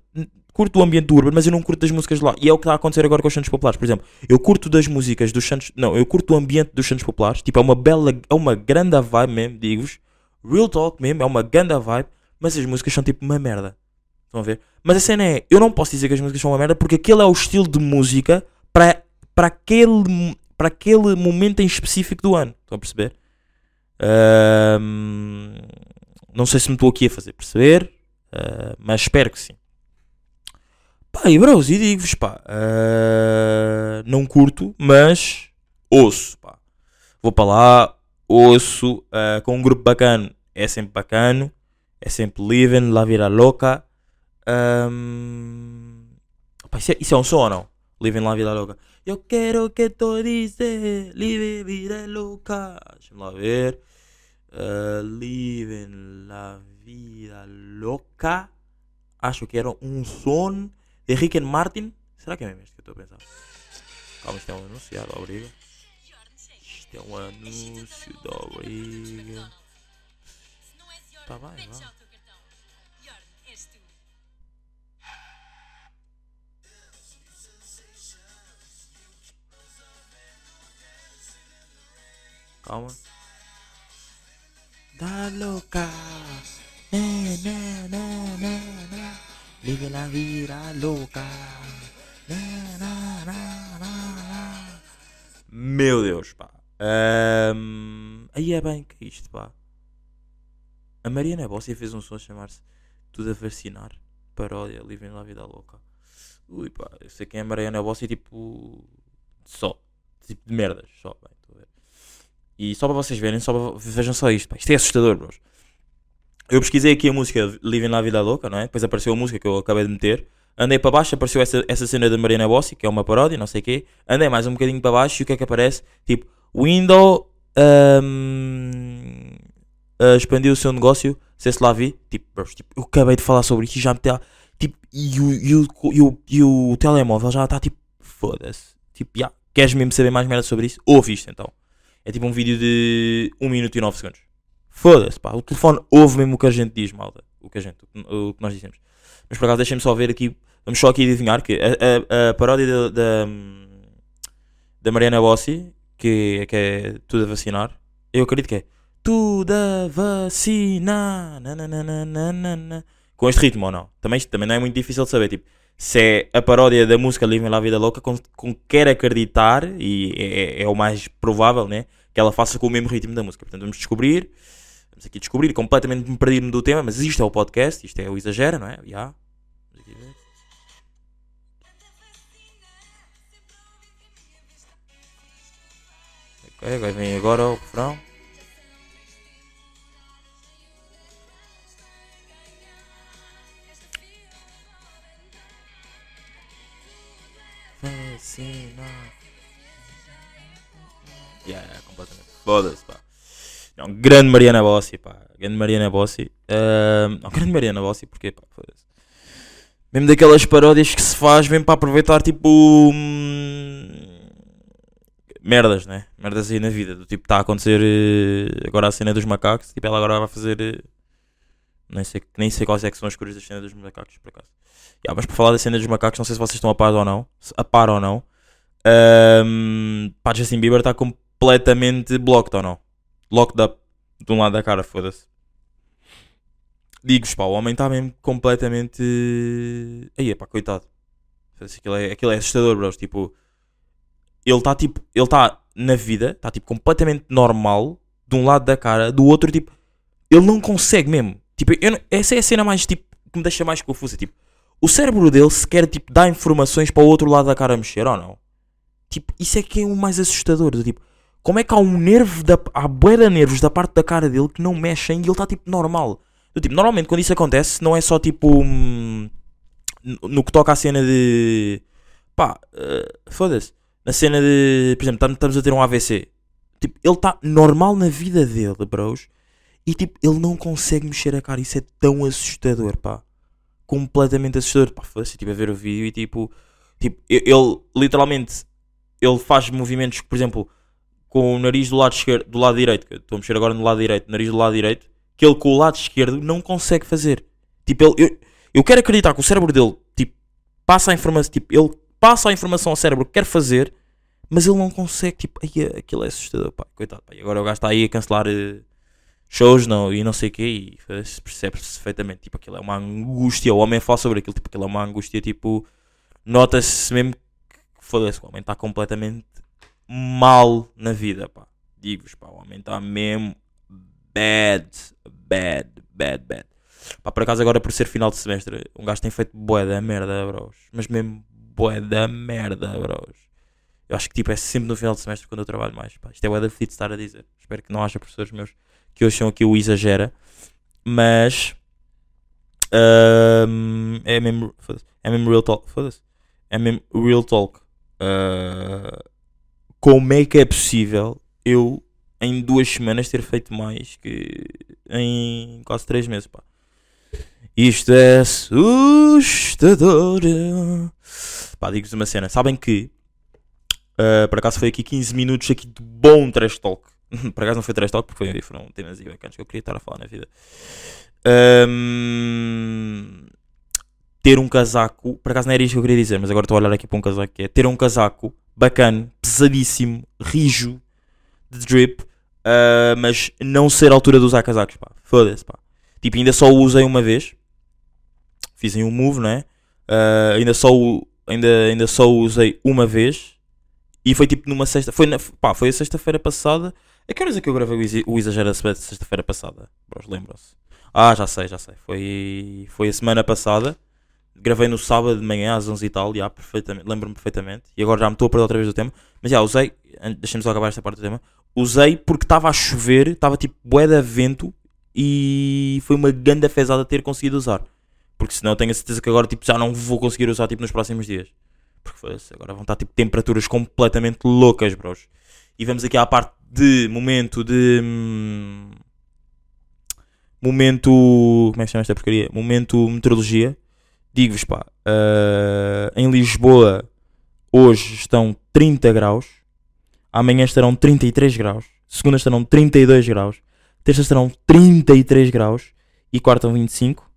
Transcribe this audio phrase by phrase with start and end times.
[0.54, 2.36] curto o ambiente do Urban, mas eu não curto das músicas lá.
[2.42, 3.78] E é o que está a acontecer agora com os Santos Populares.
[3.78, 5.72] Por exemplo, eu curto das músicas dos Santos.
[5.76, 7.42] Não, eu curto o ambiente dos Santos Populares.
[7.42, 8.12] Tipo, é uma bela.
[8.30, 10.00] É uma grande vibe mesmo, digo-vos.
[10.44, 12.08] Real talk mesmo, é uma grande vibe.
[12.40, 13.78] mas as músicas são tipo uma merda.
[14.26, 14.60] Estão a ver?
[14.84, 16.96] Mas a cena é, eu não posso dizer que as músicas são uma merda porque
[16.96, 18.44] aquele é o estilo de música
[18.74, 19.04] para,
[19.36, 22.54] para, aquele, para aquele momento em específico do ano.
[22.64, 23.14] Estão a perceber?
[24.02, 25.54] Ahm,
[26.34, 27.94] não sei se me estou aqui a fazer perceber,
[28.32, 29.54] ah, mas espero que sim.
[31.12, 35.50] Pá, e bros, e digo-vos, pá, ah, não curto, mas
[35.90, 36.58] ouço, pá.
[37.22, 37.96] Vou para lá,
[38.28, 41.52] ouço, ah, com um grupo bacana, é sempre bacano,
[42.00, 43.84] é sempre living, la vida louca.
[46.70, 47.68] Pá, isso, é, isso é um som ou não?
[48.02, 48.78] Living la vida louca.
[49.06, 52.80] Eu quero que tu dices, live vida louca.
[52.98, 53.80] Deixa-me lá ver.
[54.52, 58.50] Ah, living la vida louca.
[59.20, 60.70] Acho que era um som
[61.08, 61.94] de Rick and Martin.
[62.18, 63.18] Será que é mesmo que eu estou a pensar?
[64.24, 65.52] Calma, isto é um anúncio da obriga.
[66.62, 69.52] Isto é um anúncio da obriga.
[71.28, 71.94] Tá bem, vá.
[82.64, 83.11] Calma.
[85.02, 85.90] Da louca.
[86.92, 87.00] Na,
[87.44, 88.54] na, na, na,
[88.94, 89.20] na.
[89.64, 91.26] Vive la vida louca.
[92.30, 92.38] Na,
[92.78, 93.94] na, na, na,
[94.30, 94.82] na.
[95.50, 96.52] Meu Deus, pá.
[96.80, 99.52] Ahm, Aí é bem que é isto, pá.
[101.04, 102.62] A Mariana Bossi fez um som chamar-se
[103.12, 104.00] Tudo a Vacinar.
[104.36, 105.80] Paródia, Living la Vida Louca.
[106.48, 108.88] Ui, pá, eu sei quem é Mariana Bossi, tipo.
[109.46, 109.82] Só.
[110.28, 111.18] Tipo de merdas, só.
[111.24, 111.41] Bem.
[112.64, 114.56] E só para vocês verem, só vejam só isto, pá.
[114.56, 115.40] Isto é assustador, bros.
[116.48, 118.64] Eu pesquisei aqui a música Living la Vida Louca, não é?
[118.64, 120.28] Depois apareceu a música que eu acabei de meter.
[120.56, 123.48] Andei para baixo, apareceu essa, essa cena da Mariana Bossi, que é uma paródia, não
[123.48, 123.86] sei o quê.
[124.08, 125.82] Andei mais um bocadinho para baixo e o que é que aparece?
[126.06, 129.40] Tipo, Window ahm,
[129.98, 131.98] ah, expandiu o seu negócio, se se lá vi.
[132.12, 134.22] Tipo, bros, tipo, eu acabei de falar sobre isto e já me está.
[134.60, 138.76] Tipo, e o, e, o, e, o, e o telemóvel já está tipo, foda-se.
[138.94, 140.80] Tipo, já, queres mesmo saber mais merda sobre isso?
[140.86, 141.52] Ouve isto então.
[142.04, 144.20] É tipo um vídeo de 1 minuto e 9 segundos.
[144.70, 145.32] Foda-se, pá.
[145.34, 147.24] O telefone ouve mesmo o que a gente diz, malda.
[147.40, 148.78] O que a gente, o que- nós dizemos.
[149.30, 150.36] Mas por acaso, deixem-me só ver aqui.
[150.66, 153.26] Vamos só aqui adivinhar que a, a, a paródia da,
[154.82, 157.80] da, Mariana Bossi, que, que é tudo a vacinar,
[158.14, 158.64] eu acredito que é
[159.04, 161.40] tudo a vacinar.
[161.42, 163.90] nananana, Com este ritmo ou não?
[164.00, 165.30] Também, também não é muito difícil de saber.
[165.30, 165.46] Tipo,
[165.82, 170.14] se é a paródia da música Living La Vida Louca, com, com quer acreditar, e
[170.16, 171.88] é, é o mais provável, né?
[172.14, 173.44] Que ela faça com o mesmo ritmo da música.
[173.44, 174.30] Portanto, vamos descobrir.
[174.92, 178.08] Vamos aqui descobrir, completamente me perdi-me do tema, mas isto é o podcast, isto é
[178.08, 178.78] o Exagera, não é?
[178.84, 179.16] Ver.
[186.58, 188.11] Ok, agora vem agora o refrão.
[198.22, 198.86] Vacina.
[201.48, 202.28] Yeah, completamente.
[202.46, 202.94] Foda-se, pá.
[203.76, 205.18] Não, grande Mariana Bossi, pá.
[205.40, 206.32] Grande Mariana Bossi.
[206.48, 208.44] Ahm, não, grande Mariana Bossi, porquê, pá?
[208.56, 208.86] Foda-se.
[209.92, 212.48] Mesmo daquelas paródias que se faz mesmo para aproveitar, tipo.
[212.94, 213.90] hum,
[215.42, 216.06] merdas, né?
[216.16, 216.94] Merdas aí na vida.
[216.96, 219.74] Do tipo, está a acontecer eh, agora a cena dos macacos.
[219.74, 220.62] Tipo, ela agora vai fazer.
[220.62, 220.80] eh,
[221.92, 224.50] nem, sei, nem sei quais é são as cores da cena dos macacos, por acaso.
[225.06, 226.94] Yeah, mas para falar da cena dos macacos, não sei se vocês estão a par
[226.94, 227.28] ou não.
[227.58, 228.24] A par ou não.
[229.46, 232.80] Um, pá, Justin Bieber está completamente blocked ou não?
[233.32, 233.78] Locked up.
[234.20, 235.26] De um lado da cara, foda-se.
[237.04, 239.02] Digo-vos, pá, o homem está mesmo completamente.
[240.18, 240.86] Aí, pá, coitado.
[241.60, 242.98] Aquilo é, aquilo é assustador, bros.
[242.98, 243.34] Tipo,
[244.46, 248.78] ele está tipo, ele está na vida, está tipo completamente normal, de um lado da
[248.78, 249.72] cara, do outro, tipo,
[250.30, 251.40] ele não consegue mesmo.
[251.62, 254.18] Tipo, eu essa é a cena mais tipo que me deixa mais confusa.
[254.18, 254.34] Tipo,
[254.82, 258.18] o cérebro dele sequer tipo, dá informações para o outro lado da cara mexer ou
[258.18, 258.36] não?
[259.12, 260.72] Tipo, isso é que é o mais assustador.
[260.72, 261.00] Do tipo,
[261.44, 264.50] como é que há um nervo, da, há bué nervos da parte da cara dele
[264.50, 266.20] que não mexem e ele está tipo normal?
[266.56, 268.64] Do tipo, normalmente quando isso acontece, não é só tipo.
[268.64, 269.30] hum,
[270.04, 271.80] no, que toca à cena de.
[272.36, 273.72] pá, eh, foda-se.
[274.04, 274.96] Na cena de.
[274.98, 276.28] por exemplo, tam- estamos a ter um AVC.
[276.80, 279.28] Tipo, ele está normal na vida dele, bros.
[279.86, 281.60] E tipo, ele não consegue mexer a cara.
[281.62, 283.22] Isso é tão assustador, pá.
[283.86, 284.94] Completamente assustador.
[284.94, 286.52] Pá, foda-se, eu estive a ver o vídeo e tipo.
[287.00, 288.64] Tipo, ele literalmente.
[289.20, 290.68] Ele faz movimentos, por exemplo,
[291.30, 293.06] com o nariz do lado esquerdo, do lado direito.
[293.08, 295.08] que Estou a mexer agora no lado direito, nariz do lado direito.
[295.38, 297.44] Que ele com o lado esquerdo não consegue fazer.
[297.86, 298.40] Tipo, ele, eu,
[298.76, 300.34] eu quero acreditar que o cérebro dele, tipo,
[300.86, 301.52] passa a informação.
[301.52, 303.92] Tipo, ele passa a informação ao cérebro que quer fazer,
[304.50, 305.38] mas ele não consegue.
[305.38, 306.86] Tipo, ai, aquilo é assustador, pá.
[306.96, 307.34] Coitado, pá.
[307.40, 308.46] Agora o gajo está aí a cancelar.
[308.48, 308.82] eh,
[309.54, 310.98] shows não, e não sei o quê, e
[311.44, 314.88] percebe-se perfeitamente, tipo, aquilo é uma angústia, o homem fala sobre aquilo, tipo, aquilo é
[314.88, 315.86] uma angústia, tipo,
[316.46, 319.46] nota-se mesmo que, foda-se, o homem está completamente
[320.08, 321.68] mal na vida, pá,
[322.00, 323.54] digo-vos, pá, o homem está mesmo
[324.34, 324.88] bad,
[325.30, 326.66] bad, bad, bad.
[327.22, 330.00] Pá, por acaso agora por ser final de semestre, um gajo tem feito bué da
[330.00, 333.36] merda, bros, mas mesmo bué da merda, bros.
[334.08, 336.32] Eu acho que tipo é sempre no final de semestre quando eu trabalho mais, pá,
[336.32, 338.74] isto é fedido de estar a dizer, espero que não haja professores meus
[339.14, 340.34] que hoje são aqui o exagera,
[341.04, 341.76] mas
[344.24, 344.74] é mesmo,
[345.24, 345.86] é mesmo real talk,
[346.70, 347.80] é mesmo real talk.
[348.20, 349.24] Ah,
[350.00, 352.04] como é que é possível eu
[352.40, 354.66] em duas semanas ter feito mais que
[355.10, 356.64] em quase três meses, pá.
[357.76, 360.42] Isto é assustador.
[361.80, 362.50] Pá, digo-vos uma cena.
[362.50, 363.10] Sabem que
[364.18, 367.04] ah, por acaso foi aqui 15 minutos aqui de bom trash talk.
[367.54, 369.80] por acaso não foi trash talk porque foi, foram temas e bacanas que eu queria
[369.80, 370.48] estar a falar na vida.
[371.46, 373.48] Ahm,
[374.44, 376.76] ter um casaco, por acaso não era isto que eu queria dizer, mas agora estou
[376.76, 381.02] a olhar aqui para um casaco que é ter um casaco bacana, pesadíssimo, rijo,
[381.70, 382.24] de drip,
[382.64, 385.12] ah, mas não ser a altura de usar casacos, pá.
[385.24, 385.78] Foda-se, pá.
[386.22, 387.54] Tipo, ainda só o usei uma vez.
[388.76, 389.66] Fiz em um move, não é?
[390.08, 393.56] Ah, ainda, só o, ainda, ainda só o usei uma vez.
[394.24, 395.12] E foi tipo numa sexta.
[395.12, 396.94] Foi, na, pá, foi a sexta-feira passada.
[397.32, 399.90] A que é que eu gravei o, Exa- o Exagera sexta-feira passada?
[400.10, 400.76] Bros, lembram-se?
[401.14, 401.96] Ah, já sei, já sei.
[402.06, 403.98] Foi, foi a semana passada.
[404.56, 406.36] Gravei no sábado de manhã às 11 e tal.
[406.36, 407.84] Já, perfeitamente, lembro-me perfeitamente.
[407.96, 409.14] E agora já me estou a perder outra vez do tema.
[409.42, 409.94] Mas já, usei.
[410.40, 411.42] Deixa-me só acabar esta parte do tema.
[411.76, 413.30] Usei porque estava a chover.
[413.30, 414.74] Estava tipo bué de vento.
[415.16, 417.82] E foi uma ganda fezada ter conseguido usar.
[418.38, 420.92] Porque senão tenho a certeza que agora tipo, já não vou conseguir usar tipo, nos
[420.92, 421.48] próximos dias.
[422.04, 425.28] Porque foda-se, agora vão estar tipo temperaturas completamente loucas, bros.
[425.78, 428.00] E vamos aqui à parte de momento de.
[428.02, 428.92] hum,
[430.62, 431.10] momento.
[431.72, 432.50] Como é que chama esta porcaria?
[432.54, 433.78] Momento meteorologia.
[434.34, 434.86] Digo-vos, pá.
[435.06, 437.04] ah, em Lisboa,
[437.72, 439.46] hoje estão 30 graus.
[440.32, 441.86] Amanhã estarão 33 graus.
[442.08, 443.58] Segunda estarão 32 graus.
[444.04, 445.92] Terça estarão 33 graus.
[446.32, 447.30] E quarta 25.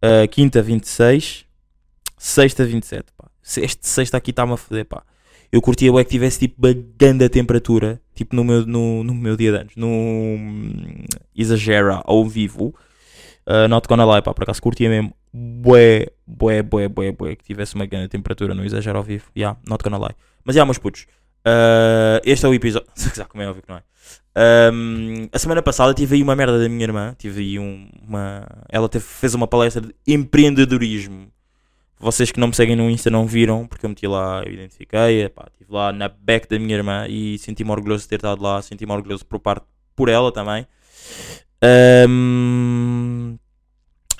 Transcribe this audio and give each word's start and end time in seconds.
ah, 0.00 0.26
quinta 0.28 0.62
26. 0.62 1.44
Sexta 2.16 2.64
27, 2.64 3.12
pá. 3.16 3.28
Este 3.56 3.88
sexta 3.88 4.16
aqui 4.16 4.30
está-me 4.30 4.52
a 4.52 4.56
foder, 4.56 4.84
pá. 4.84 5.02
Eu 5.50 5.62
curtia 5.62 5.90
bué 5.90 6.04
que 6.04 6.10
tivesse 6.10 6.40
tipo 6.40 6.54
uma 6.58 6.74
grande 6.98 7.28
temperatura, 7.28 8.00
tipo 8.14 8.36
no 8.36 8.44
meu, 8.44 8.66
no, 8.66 9.02
no 9.02 9.14
meu 9.14 9.36
dia 9.36 9.50
de 9.52 9.58
anos, 9.58 9.72
no 9.76 10.36
Exagera 11.34 12.02
ao 12.04 12.24
vivo. 12.26 12.74
Uh, 13.46 13.66
not 13.68 13.88
gonna 13.88 14.04
lie, 14.04 14.20
pá, 14.22 14.34
por 14.34 14.42
acaso 14.42 14.60
curtia 14.60 14.88
mesmo 14.90 15.14
bué, 15.32 16.08
bué, 16.26 16.62
bué, 16.62 16.88
bué, 16.88 17.12
bué, 17.12 17.34
que 17.36 17.44
tivesse 17.44 17.74
uma 17.74 17.86
grande 17.86 18.08
temperatura 18.08 18.54
no 18.54 18.64
Exagera 18.64 18.98
ao 18.98 19.04
vivo. 19.04 19.24
Yeah, 19.36 19.58
not 19.66 19.82
gonna 19.82 19.98
lie. 19.98 20.14
Mas 20.44 20.54
já, 20.54 20.64
meus 20.66 20.76
putos, 20.78 21.06
uh, 21.46 22.20
este 22.24 22.44
é 22.44 22.48
o 22.48 22.54
episódio. 22.54 22.88
Como 23.28 23.42
é 23.42 23.48
óbvio 23.48 23.62
que 23.62 23.68
não 23.70 23.78
é. 23.78 23.82
Um, 24.72 25.28
a 25.32 25.38
semana 25.38 25.62
passada 25.62 25.92
tive 25.94 26.16
aí 26.16 26.22
uma 26.22 26.36
merda 26.36 26.58
da 26.58 26.68
minha 26.68 26.84
irmã. 26.84 27.14
Tive 27.18 27.40
aí 27.40 27.58
um- 27.58 27.88
uma. 28.06 28.46
Ela 28.68 28.88
teve- 28.88 29.04
fez 29.04 29.34
uma 29.34 29.46
palestra 29.48 29.80
de 29.82 29.94
empreendedorismo. 30.06 31.28
Vocês 32.00 32.30
que 32.30 32.38
não 32.38 32.48
me 32.48 32.54
seguem 32.54 32.76
no 32.76 32.88
Insta 32.88 33.10
não 33.10 33.26
viram, 33.26 33.66
porque 33.66 33.84
eu 33.84 33.90
meti 33.90 34.06
lá, 34.06 34.42
eu 34.46 34.52
identifiquei, 34.52 35.28
pá, 35.30 35.48
estive 35.50 35.72
lá 35.72 35.92
na 35.92 36.08
back 36.08 36.48
da 36.48 36.58
minha 36.58 36.76
irmã 36.76 37.06
e 37.08 37.38
senti-me 37.38 37.70
orgulhoso 37.70 38.04
de 38.04 38.08
ter 38.08 38.16
estado 38.16 38.40
lá, 38.40 38.62
senti-me 38.62 38.92
orgulhoso 38.92 39.26
por 39.26 39.40
parte 39.40 39.66
por 39.96 40.08
ela 40.08 40.30
também. 40.30 40.64
Ahm, 41.60 43.36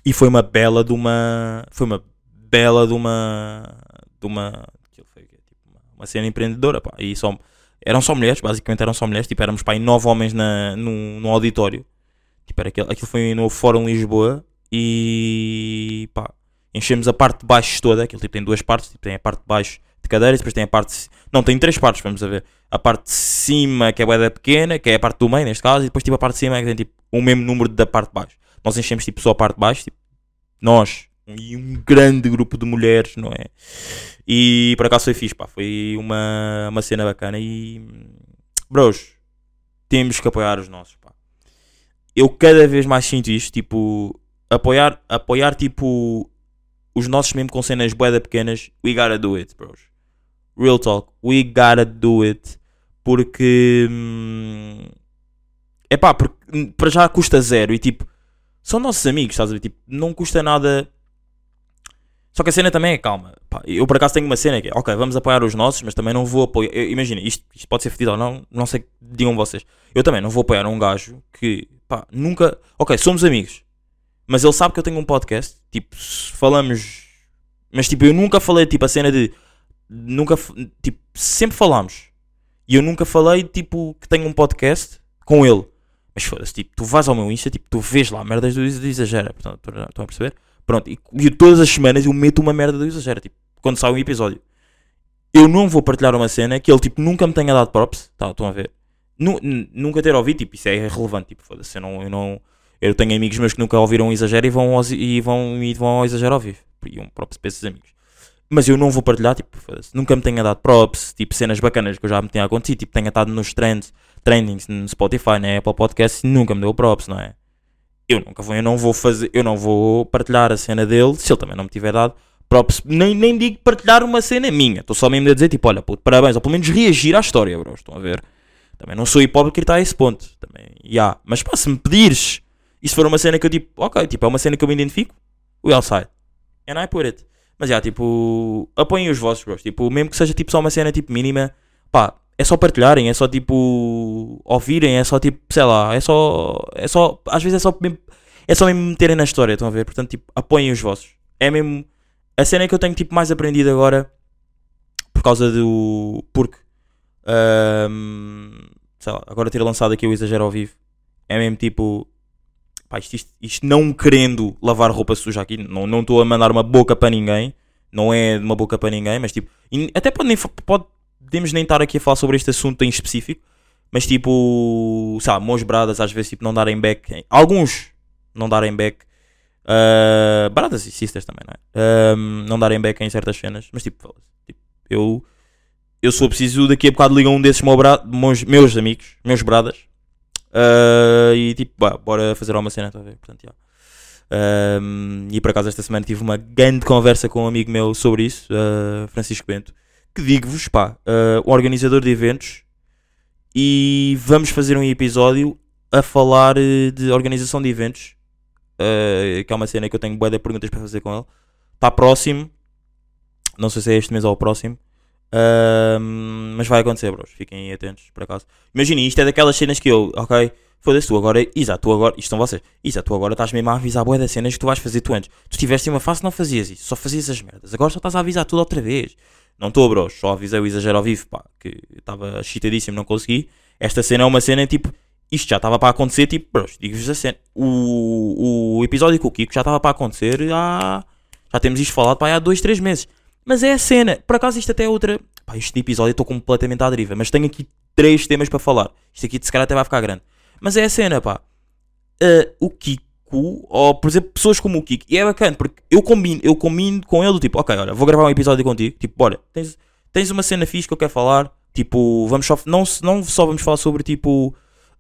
e 0.05 0.13
foi 0.13 0.27
uma 0.27 0.43
bela 0.43 0.83
de 0.83 0.93
uma. 0.93 1.65
Foi 1.71 1.87
uma 1.87 2.03
bela 2.25 2.87
de 2.87 2.93
uma. 2.93 3.63
De? 4.21 4.29
Tipo, 4.29 5.07
uma, 5.67 5.81
uma 5.97 6.07
cena 6.07 6.27
empreendedora, 6.27 6.81
pá. 6.81 6.93
E 6.99 7.15
só, 7.15 7.37
eram 7.85 8.01
só 8.01 8.15
mulheres, 8.15 8.41
basicamente 8.41 8.83
eram 8.83 8.95
só 8.95 9.07
mulheres. 9.07 9.29
Tipo, 9.29 9.43
éramos 9.43 9.63
pá, 9.63 9.73
aí 9.73 9.79
nove 9.79 10.09
homens 10.09 10.33
na, 10.33 10.75
no, 10.77 11.21
no 11.21 11.29
auditório. 11.29 11.87
Tipo, 12.45 12.61
era 12.61 12.69
aquilo, 12.71 12.91
aquilo 12.91 13.07
foi 13.07 13.35
no 13.35 13.49
Fórum 13.49 13.87
Lisboa 13.87 14.45
e 14.73 16.09
pá, 16.13 16.31
enchemos 16.79 17.07
a 17.09 17.13
parte 17.13 17.41
de 17.41 17.47
baixo 17.47 17.81
toda. 17.83 18.05
Aquilo 18.05 18.21
tipo, 18.21 18.33
tem 18.33 18.43
duas 18.43 18.63
partes, 18.63 18.89
tipo, 18.91 19.01
tem 19.01 19.15
a 19.15 19.19
parte 19.19 19.41
de 19.41 19.47
baixo 19.47 19.79
de 20.03 20.09
cadeiras, 20.09 20.41
depois 20.41 20.55
tem 20.55 20.65
a 20.65 20.69
parte. 20.69 20.91
de- 20.93 21.09
Não, 21.33 21.43
tem 21.43 21.59
três 21.59 21.77
partes, 21.77 22.03
vamos 22.03 22.23
a 22.23 22.27
ver. 22.29 22.45
A 22.71 22.79
parte 22.79 23.05
de 23.05 23.11
cima, 23.13 23.93
que 23.93 24.03
é 24.03 24.05
a 24.27 24.31
pequena, 24.31 24.79
que 24.79 24.89
é 24.91 24.95
a 24.95 24.99
parte 24.99 25.19
do 25.19 25.29
meio, 25.29 25.45
neste 25.45 25.63
caso, 25.63 25.85
e 25.85 25.89
depois 25.89 26.03
tipo 26.03 26.15
a 26.15 26.19
parte 26.19 26.35
de 26.35 26.39
cima 26.41 26.59
que 26.59 26.65
tem 26.67 26.75
tipo 26.75 26.93
o 27.13 27.21
mesmo 27.21 27.43
número 27.43 27.69
da 27.69 27.87
parte 27.87 28.09
de 28.09 28.15
baixo. 28.15 28.37
Nós 28.65 28.77
enchemos 28.77 29.05
tipo 29.05 29.21
só 29.21 29.31
a 29.31 29.35
parte 29.35 29.55
de 29.55 29.61
baixo, 29.61 29.85
tipo, 29.85 29.97
nós 30.61 31.07
e 31.27 31.57
um 31.57 31.75
grande 31.87 32.29
grupo 32.31 32.57
de 32.57 32.65
mulheres, 32.65 33.15
não 33.17 33.31
é? 33.31 33.47
E 34.27 34.75
por 34.79 34.87
acaso 34.87 35.05
foi 35.05 35.15
fixe, 35.15 35.35
pá, 35.35 35.47
foi 35.47 35.95
uma, 35.99 36.69
uma 36.71 36.81
cena 36.83 37.05
bacana 37.05 37.39
e 37.39 37.87
bros, 38.71 39.13
temos 39.89 40.21
que 40.21 40.29
apoiar 40.29 40.59
os 40.59 40.69
nossos, 40.69 40.97
pá. 40.97 41.13
Eu 42.17 42.29
cada 42.31 42.67
vez 42.67 42.85
mais 42.87 43.05
sinto 43.05 43.31
isto, 43.31 43.53
tipo, 43.53 44.19
apoiar, 44.51 45.01
apoiar 45.09 45.55
tipo 45.55 46.31
os 46.99 47.09
nossos 47.09 47.33
mesmo 47.33 47.51
com 47.51 47.63
cenas 47.63 47.93
boeda 47.93 48.21
pequenas, 48.21 48.71
we 48.85 48.95
gotta 48.95 49.19
do 49.19 49.37
it, 49.37 49.55
bros. 49.57 49.81
Real 50.59 50.79
talk, 50.79 51.11
we 51.23 51.43
gotta 51.43 51.85
do 51.85 52.23
it. 52.23 52.59
Porque 53.05 53.89
é 55.89 55.97
pá, 55.97 56.13
porque 56.13 56.37
hum, 56.53 56.71
para 56.73 56.91
já 56.91 57.09
custa 57.09 57.41
zero 57.41 57.73
e 57.73 57.79
tipo, 57.79 58.07
são 58.63 58.79
nossos 58.79 59.07
amigos, 59.07 59.35
estás 59.35 59.51
a 59.51 59.55
ver? 59.55 59.61
Tipo, 59.61 59.77
não 59.87 60.13
custa 60.13 60.43
nada. 60.43 60.89
Só 62.33 62.43
que 62.43 62.51
a 62.51 62.53
cena 62.53 62.71
também 62.71 62.93
é 62.93 62.99
calma. 62.99 63.35
Pá, 63.49 63.63
eu 63.67 63.87
por 63.87 63.97
acaso 63.97 64.15
tenho 64.15 64.27
uma 64.27 64.37
cena 64.37 64.61
que 64.61 64.69
é, 64.69 64.73
ok, 64.75 64.95
vamos 64.95 65.17
apoiar 65.17 65.43
os 65.43 65.55
nossos, 65.55 65.81
mas 65.83 65.95
também 65.95 66.13
não 66.13 66.27
vou 66.27 66.43
apoiar. 66.43 66.71
Imagina, 66.75 67.21
isto, 67.21 67.45
isto 67.55 67.67
pode 67.67 67.83
ser 67.83 67.91
fedido 67.91 68.11
ou 68.11 68.17
não, 68.17 68.43
não 68.51 68.67
sei, 68.67 68.85
digam 69.01 69.35
vocês. 69.35 69.65
Eu 69.95 70.03
também 70.03 70.21
não 70.21 70.29
vou 70.29 70.43
apoiar 70.43 70.67
um 70.67 70.79
gajo 70.79 71.23
que, 71.33 71.67
pá, 71.89 72.07
nunca. 72.13 72.59
Ok, 72.79 72.99
somos 72.99 73.25
amigos, 73.25 73.63
mas 74.29 74.45
ele 74.45 74.53
sabe 74.53 74.73
que 74.75 74.79
eu 74.79 74.85
tenho 74.85 74.99
um 74.99 75.05
podcast. 75.05 75.57
Tipo, 75.73 75.97
falamos. 75.97 77.09
Mas 77.73 77.89
tipo, 77.89 78.05
eu 78.05 78.15
nunca 78.15 78.39
falei, 78.39 78.67
tipo, 78.67 78.85
a 78.85 78.89
cena 78.89 79.11
de. 79.11 79.33
Nunca. 79.89 80.37
Tipo, 80.83 80.99
sempre 81.15 81.57
falámos. 81.57 82.05
E 82.69 82.75
eu 82.77 82.83
nunca 82.83 83.05
falei, 83.05 83.43
tipo, 83.43 83.97
que 84.01 84.09
tenho 84.09 84.27
um 84.29 84.33
podcast 84.33 85.01
com 85.25 85.45
ele. 85.47 85.65
Mas 86.15 86.25
foda-se, 86.25 86.53
tipo, 86.53 86.71
tu 86.77 86.85
vais 86.85 87.09
ao 87.09 87.15
meu 87.15 87.31
Insta, 87.33 87.49
tipo, 87.49 87.67
tu 87.71 87.81
vês 87.81 88.11
lá 88.11 88.23
merdas 88.25 88.55
do 88.55 88.63
Exa- 88.65 88.81
do 88.81 88.87
Exagera. 88.87 89.35
Estão 89.37 90.05
a 90.05 90.07
perceber? 90.07 90.35
Pronto, 90.67 90.91
e, 90.91 90.99
e 91.15 91.31
todas 91.31 91.61
as 91.61 91.69
semanas 91.71 92.05
eu 92.05 92.13
meto 92.13 92.41
uma 92.41 92.53
merda 92.53 92.77
do 92.77 92.85
Exagera, 92.85 93.21
tipo, 93.21 93.35
quando 93.63 93.79
sai 93.79 93.91
um 93.91 93.97
episódio. 93.99 94.41
Eu 95.33 95.47
não 95.49 95.69
vou 95.69 95.81
partilhar 95.83 96.15
uma 96.15 96.29
cena 96.29 96.59
que 96.61 96.71
ele, 96.71 96.81
tipo, 96.81 97.01
nunca 97.01 97.27
me 97.27 97.33
tenha 97.33 97.55
dado 97.55 97.71
props. 97.71 98.11
Tá, 98.17 98.31
estão 98.31 98.47
a 98.47 98.53
ver? 98.53 98.71
Nunca 99.19 100.03
ter 100.03 100.15
ouvido, 100.15 100.39
tipo, 100.39 100.55
isso 100.55 100.69
é 100.69 100.77
irrelevante. 100.77 101.29
Tipo, 101.29 101.43
foda-se, 101.43 101.77
eu 101.79 101.83
não, 101.83 102.03
eu 102.03 102.11
não. 102.11 102.41
Eu 102.81 102.95
tenho 102.95 103.15
amigos 103.15 103.39
meus 103.39 103.53
que 103.53 103.59
nunca 103.59 103.79
ouviram 103.79 104.09
o 104.09 104.13
Exagero 104.13 104.47
e 104.47 104.51
vão, 104.51 104.77
aos- 104.77 104.91
e 104.93 105.21
vão, 105.21 105.63
e 105.63 105.75
vão 105.75 105.89
ao 105.89 106.05
Exagero 106.05 106.35
ao 106.35 106.41
vivo. 106.41 106.59
E 106.87 107.01
um 107.01 107.09
props 107.09 107.37
para 107.37 107.49
esses 107.49 107.65
amigos. 107.65 107.91
Mas 108.49 108.69
eu 108.69 108.77
não 108.77 108.91
vou 108.91 109.03
partilhar, 109.03 109.35
tipo, 109.35 109.59
nunca 109.93 110.17
me 110.17 110.23
tenha 110.23 110.43
dado 110.43 110.59
props, 110.59 111.13
tipo, 111.13 111.35
cenas 111.35 111.61
bacanas 111.61 111.99
que 111.99 112.05
eu 112.07 112.09
já 112.09 112.23
me 112.23 112.29
tinha 112.29 112.45
acontecido, 112.45 112.79
tipo, 112.79 112.93
tenha 112.93 113.09
estado 113.09 113.31
nos 113.33 113.53
trends, 113.53 113.93
trendings 114.25 114.67
no 114.69 114.89
Spotify, 114.89 115.39
na 115.41 115.59
Apple 115.59 115.75
Podcast, 115.75 116.27
nunca 116.27 116.55
me 116.55 116.63
deu 116.63 116.73
props, 116.73 117.09
não 117.09 117.21
é? 117.21 117.35
Eu 118.09 118.21
nunca 118.27 118.43
vou, 118.43 118.55
eu 118.57 118.63
não 118.63 118.79
vou 118.79 118.95
fazer, 118.95 119.29
eu 119.35 119.45
não 119.45 119.55
vou 119.55 120.07
partilhar 120.07 120.51
a 120.51 120.57
cena 120.57 120.87
dele 120.87 121.15
se 121.17 121.31
ele 121.31 121.39
também 121.39 121.55
não 121.55 121.65
me 121.65 121.69
tiver 121.71 121.93
dado 121.93 122.15
props. 122.49 122.81
Nem, 122.87 123.15
nem 123.15 123.37
digo 123.37 123.59
partilhar 123.63 124.03
uma 124.03 124.23
cena 124.23 124.51
minha, 124.51 124.81
estou 124.81 124.97
só 124.97 125.11
mesmo 125.11 125.29
a 125.29 125.35
dizer 125.35 125.49
tipo, 125.51 125.69
olha, 125.69 125.83
puto, 125.83 126.03
parabéns, 126.03 126.35
ou 126.35 126.41
pelo 126.41 126.53
menos 126.53 126.69
reagir 126.71 127.15
à 127.15 127.21
história, 127.21 127.59
bro. 127.59 127.75
Estão 127.75 127.97
a 127.97 127.99
ver? 127.99 128.23
Também 128.79 128.97
não 128.97 129.05
sou 129.05 129.21
hipócrita 129.21 129.75
a 129.75 129.81
esse 129.81 129.95
ponto, 129.95 130.25
também, 130.41 130.71
yeah. 130.83 131.19
Mas 131.23 131.43
pá, 131.43 131.55
se 131.55 131.69
me 131.69 131.77
pedires, 131.77 132.41
e 132.83 132.89
se 132.89 132.95
for 132.95 133.07
uma 133.07 133.19
cena 133.19 133.39
que 133.39 133.47
eu 133.47 133.51
tipo, 133.51 133.69
ok, 133.77 134.07
tipo, 134.07 134.25
é 134.25 134.29
uma 134.29 134.39
cena 134.39 134.57
que 134.57 134.65
eu 134.65 134.69
me 134.69 134.75
identifico, 134.75 135.15
well 135.65 135.83
side. 135.83 136.09
And 136.67 136.83
I 136.83 136.87
put 136.87 137.07
it. 137.07 137.27
Mas 137.59 137.71
já, 137.71 137.81
tipo, 137.81 138.71
apoiem 138.77 139.11
os 139.11 139.19
vossos, 139.19 139.45
bros. 139.45 139.63
Tipo, 139.63 139.91
mesmo 139.91 140.11
que 140.11 140.17
seja 140.17 140.33
tipo 140.33 140.51
só 140.51 140.61
uma 140.61 140.71
cena 140.71 140.93
tipo 140.93 141.13
mínima, 141.13 141.53
pá, 141.91 142.15
é 142.39 142.45
só 142.45 142.57
partilharem, 142.57 143.09
é 143.09 143.15
só 143.15 143.27
tipo 143.27 144.41
ouvirem, 144.45 144.97
é 144.97 145.05
só 145.05 145.19
tipo, 145.19 145.41
sei 145.51 145.65
lá, 145.65 145.93
é 145.95 146.01
só. 146.01 146.55
É 146.75 146.87
só. 146.87 147.21
Às 147.27 147.43
vezes 147.43 147.57
é 147.57 147.59
só 147.59 147.77
mesmo, 147.81 147.99
é 148.47 148.55
só 148.55 148.67
mesmo 148.67 148.81
meterem 148.83 149.17
na 149.17 149.25
história, 149.25 149.55
estão 149.55 149.67
a 149.67 149.71
ver? 149.73 149.85
Portanto, 149.85 150.11
tipo, 150.11 150.33
apoiem 150.37 150.71
os 150.71 150.81
vossos. 150.81 151.11
É 151.41 151.51
mesmo. 151.51 151.85
A 152.37 152.45
cena 152.45 152.69
que 152.69 152.75
eu 152.75 152.79
tenho 152.79 152.95
tipo 152.95 153.13
mais 153.13 153.33
aprendido 153.33 153.71
agora 153.71 154.13
por 155.13 155.23
causa 155.23 155.51
do. 155.51 156.25
Porque. 156.33 156.59
ahm, 157.27 158.53
sei 159.01 159.13
lá, 159.13 159.23
agora 159.27 159.51
ter 159.51 159.61
lançado 159.61 159.93
aqui 159.93 160.07
o 160.07 160.13
Exagero 160.13 160.45
ao 160.45 160.51
vivo 160.51 160.75
é 161.29 161.39
mesmo 161.39 161.57
tipo. 161.57 162.07
Pá, 162.89 162.99
isto, 162.99 163.15
isto, 163.15 163.31
isto 163.41 163.67
não 163.67 163.93
querendo 163.93 164.57
lavar 164.63 164.91
roupa 164.91 165.15
suja 165.15 165.43
aqui, 165.43 165.57
não 165.57 166.01
estou 166.01 166.21
a 166.21 166.25
mandar 166.25 166.51
uma 166.51 166.63
boca 166.63 166.97
para 166.97 167.11
ninguém, 167.11 167.53
não 167.93 168.13
é 168.13 168.39
uma 168.39 168.57
boca 168.57 168.79
para 168.79 168.91
ninguém, 168.91 169.19
mas 169.19 169.33
tipo, 169.33 169.51
até 169.95 170.11
pode 170.11 170.29
nem, 170.29 170.37
podemos 170.37 171.53
nem 171.53 171.63
estar 171.63 171.83
aqui 171.83 171.99
a 171.99 172.01
falar 172.01 172.17
sobre 172.17 172.37
este 172.37 172.51
assunto 172.51 172.83
em 172.83 172.89
específico, 172.89 173.43
mas 173.93 174.07
tipo, 174.07 175.19
sabe, 175.21 175.45
mãos 175.45 175.63
bradas 175.63 176.01
às 176.01 176.13
vezes 176.13 176.31
tipo, 176.31 176.45
não 176.45 176.55
darem 176.55 176.81
back, 176.81 177.25
alguns 177.29 177.89
não 178.35 178.49
darem 178.49 178.75
back, 178.75 178.99
ah, 179.69 180.49
bradas 180.49 180.87
e 180.87 180.91
sisters 180.91 181.27
também, 181.27 181.45
não 181.47 181.53
é? 181.53 182.13
Ahm, 182.15 182.47
não 182.49 182.59
darem 182.59 182.81
back 182.81 183.05
em 183.05 183.11
certas 183.11 183.37
cenas, 183.37 183.69
mas 183.71 183.83
tipo, 183.83 184.15
tipo, 184.47 184.59
eu, 184.89 185.23
eu 186.01 186.11
sou 186.11 186.27
preciso, 186.27 186.67
daqui 186.67 186.89
a 186.89 186.91
bocado 186.91 187.15
ligar 187.15 187.29
um 187.29 187.41
desses 187.41 187.61
meus, 188.07 188.45
meus 188.45 188.77
amigos, 188.79 189.17
meus 189.23 189.43
bradas, 189.43 189.77
ah, 190.53 191.35
e 191.35 191.55
tipo, 191.55 191.73
bah, 191.79 191.97
bora 191.97 192.35
fazer 192.35 192.53
alguma 192.53 192.71
cena, 192.71 192.91
tá 192.91 192.99
a 192.99 193.03
ver? 193.03 193.17
Portanto, 193.17 193.43
já. 193.45 193.53
Ahm, 194.31 195.29
e 195.31 195.41
por 195.41 195.51
acaso 195.51 195.69
esta 195.69 195.83
semana 195.83 196.05
tive 196.05 196.23
uma 196.23 196.37
grande 196.37 196.85
conversa 196.85 197.29
com 197.29 197.45
um 197.45 197.47
amigo 197.47 197.71
meu 197.71 197.95
sobre 197.95 198.25
isso, 198.25 198.49
ah, 198.53 199.09
Francisco 199.09 199.47
Bento, 199.47 199.75
que 200.15 200.23
digo-vos, 200.23 200.69
pá, 200.69 200.97
ah, 201.07 201.43
o 201.45 201.53
organizador 201.53 202.01
de 202.01 202.11
eventos, 202.11 202.63
e 203.55 204.17
vamos 204.21 204.51
fazer 204.51 204.77
um 204.77 204.83
episódio 204.83 205.59
a 205.91 206.03
falar 206.03 206.57
eh, 206.59 206.91
de 206.91 207.11
organização 207.11 207.63
de 207.63 207.69
eventos, 207.69 208.15
ah, 208.79 209.43
que 209.47 209.53
é 209.53 209.57
uma 209.57 209.67
cena 209.67 209.89
que 209.89 209.97
eu 209.97 210.01
tenho 210.01 210.17
boa 210.17 210.31
de 210.31 210.39
perguntas 210.39 210.69
para 210.71 210.81
fazer 210.81 211.01
com 211.01 211.15
ele. 211.15 211.25
Está 211.75 211.91
próximo, 211.91 212.51
não 213.59 213.71
sei 213.71 213.83
se 213.83 213.93
é 213.93 213.97
este 213.97 214.13
mês 214.13 214.25
ou 214.25 214.33
o 214.33 214.37
próximo, 214.37 214.79
mas 216.55 216.67
vai 216.67 216.81
acontecer, 216.81 217.11
bros. 217.11 217.31
Fiquem 217.31 217.73
atentos, 217.73 218.11
por 218.13 218.23
acaso. 218.23 218.47
Imaginem, 218.75 219.07
isto 219.07 219.21
é 219.21 219.25
daquelas 219.25 219.57
cenas 219.57 219.79
que 219.79 219.89
eu, 219.89 220.11
ok, 220.17 220.51
foda-se 220.81 221.09
tu 221.09 221.17
agora, 221.17 221.45
exato, 221.55 221.83
tu 221.83 221.93
agora, 221.93 222.15
isto 222.17 222.31
são 222.31 222.39
vocês, 222.39 222.63
exato, 222.83 223.07
tu 223.07 223.15
agora 223.15 223.35
estás 223.35 223.53
mesmo 223.53 223.71
a 223.71 223.75
avisar 223.75 224.05
boa 224.05 224.19
das 224.19 224.31
cenas 224.31 224.55
que 224.55 224.59
tu 224.59 224.67
vais 224.67 224.79
fazer 224.79 225.01
tu 225.01 225.13
antes. 225.15 225.31
Tu 225.49 225.59
tiveste 225.59 225.91
uma 225.91 226.01
fase 226.01 226.23
não 226.23 226.31
fazias 226.31 226.71
isso, 226.71 226.85
só 226.85 226.97
fazias 226.97 227.29
as 227.29 227.43
merdas, 227.43 227.75
agora 227.75 227.91
só 227.91 227.99
estás 227.99 228.15
a 228.17 228.21
avisar 228.21 228.45
tudo 228.45 228.61
outra 228.61 228.81
vez. 228.81 229.17
Não 229.59 229.69
estou, 229.69 229.89
bros, 229.89 230.15
só 230.15 230.33
avisei 230.33 230.61
o 230.61 230.67
exagero 230.67 230.99
ao 230.99 231.03
vivo, 231.03 231.27
pá, 231.27 231.45
que 231.59 231.81
estava 231.99 232.43
chitadíssimo, 232.45 232.95
não 232.95 233.05
consegui. 233.05 233.49
Esta 233.81 234.03
cena 234.05 234.23
é 234.23 234.27
uma 234.27 234.41
cena 234.41 234.67
tipo, 234.69 234.93
isto 235.31 235.49
já 235.49 235.57
estava 235.57 235.79
para 235.79 235.89
acontecer, 235.89 236.27
tipo, 236.29 236.49
bros, 236.53 236.77
digo-vos 236.81 237.09
a 237.11 237.15
cena. 237.15 237.37
O, 237.55 238.79
o 238.79 238.85
episódio 238.85 239.19
com 239.19 239.29
o 239.29 239.31
Kiko 239.33 239.53
já 239.53 239.61
estava 239.61 239.81
para 239.81 239.91
acontecer 239.91 240.41
há. 240.53 241.05
Já 241.53 241.61
temos 241.61 241.81
isto 241.81 241.93
falado 241.93 242.19
pá, 242.19 242.33
há 242.33 242.39
dois, 242.39 242.61
três 242.61 242.79
meses. 242.79 243.09
Mas 243.49 243.63
é 243.63 243.73
a 243.73 243.79
cena. 243.79 244.19
Por 244.27 244.37
acaso 244.37 244.59
isto 244.59 244.73
até 244.73 244.85
é 244.85 244.89
outra. 244.91 245.19
Pá, 245.47 245.57
este 245.57 245.81
episódio 245.81 246.11
eu 246.11 246.13
estou 246.13 246.27
completamente 246.27 246.83
à 246.83 246.91
deriva. 246.91 247.17
Mas 247.17 247.31
tenho 247.31 247.47
aqui 247.47 247.67
três 247.97 248.27
temas 248.27 248.47
para 248.47 248.59
falar. 248.59 248.91
Isto 249.11 249.25
aqui 249.25 249.41
se 249.43 249.51
calhar 249.51 249.65
até 249.65 249.75
vai 249.75 249.85
ficar 249.85 250.03
grande. 250.03 250.21
Mas 250.61 250.77
é 250.77 250.85
a 250.85 250.89
cena, 250.91 251.19
pá. 251.19 251.41
Ah, 252.23 252.47
o 252.61 252.69
Kiko, 252.69 253.67
ou 253.71 253.95
por 253.95 254.09
exemplo, 254.09 254.31
pessoas 254.35 254.61
como 254.61 254.77
o 254.77 254.83
Kiko, 254.83 255.07
e 255.09 255.17
é 255.17 255.25
bacana, 255.25 255.57
porque 255.57 255.83
eu 255.91 256.03
combino, 256.03 256.43
eu 256.45 256.55
combino 256.55 257.01
com 257.07 257.25
ele 257.25 257.39
tipo, 257.41 257.59
ok, 257.59 257.75
olha, 257.75 257.95
vou 257.95 258.07
gravar 258.07 258.25
um 258.25 258.31
episódio 258.31 258.63
contigo. 258.63 258.99
Tipo, 258.99 259.15
bora, 259.17 259.41
tens, 259.51 259.79
tens 260.13 260.31
uma 260.31 260.43
cena 260.43 260.67
fixe 260.67 260.87
que 260.87 260.93
eu 260.93 260.99
quero 260.99 261.11
falar. 261.11 261.51
Tipo, 261.73 262.27
vamos 262.29 262.45
só, 262.45 262.59
não, 262.67 262.85
não 263.03 263.25
só 263.25 263.47
vamos 263.47 263.63
falar 263.63 263.79
sobre 263.79 264.03
tipo 264.03 264.55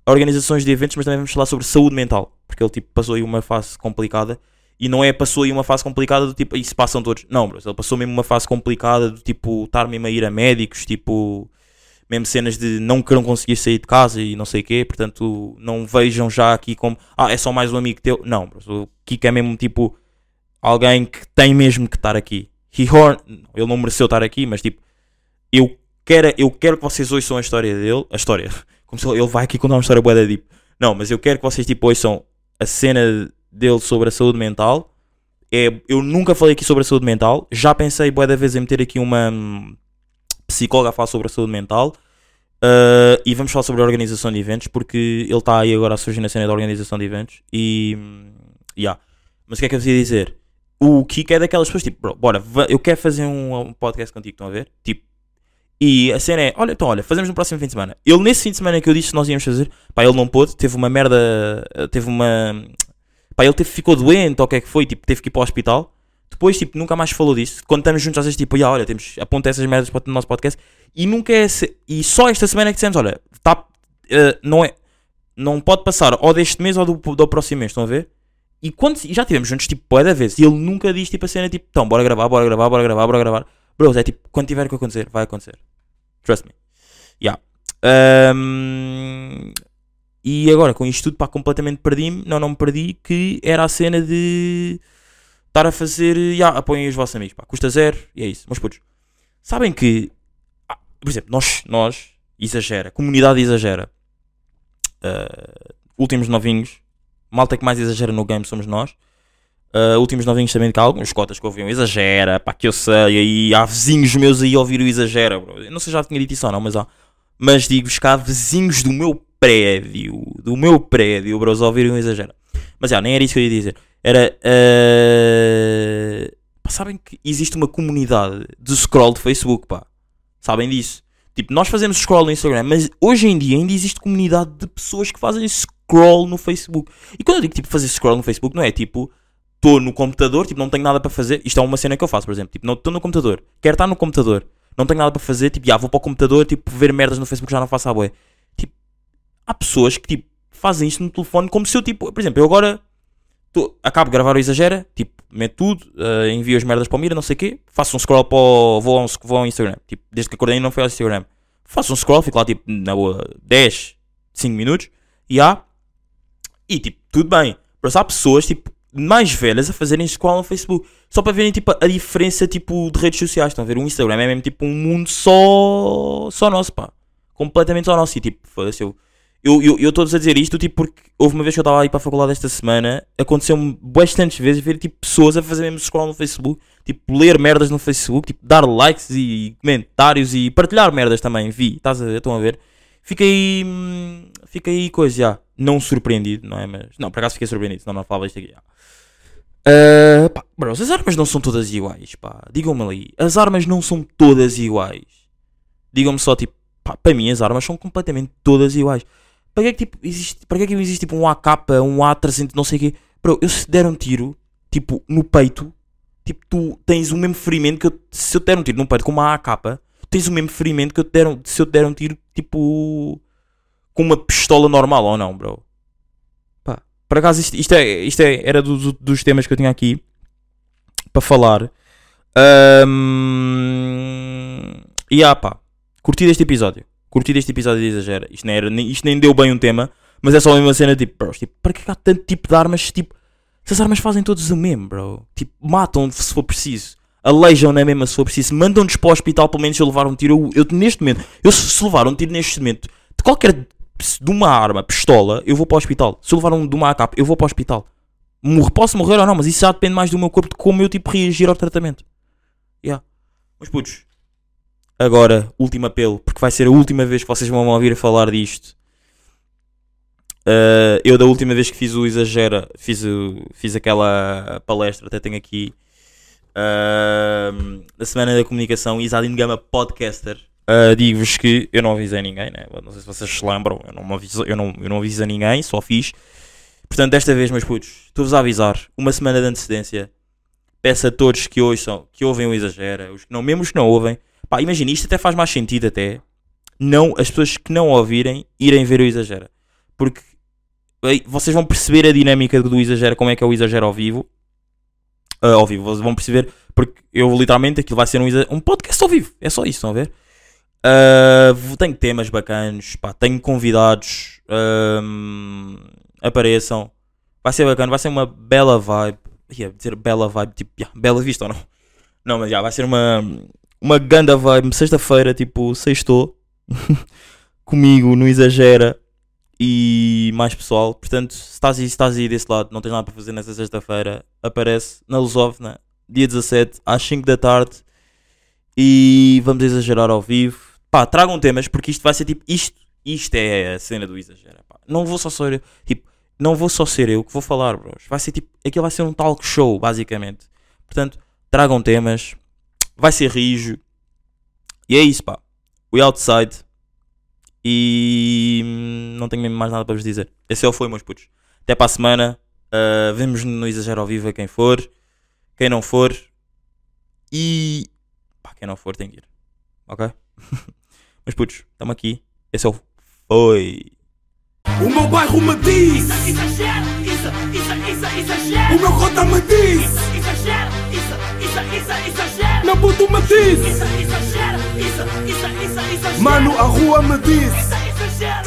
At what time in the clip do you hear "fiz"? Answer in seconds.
271.76-271.94, 272.78-273.04, 273.52-273.76, 285.80-286.12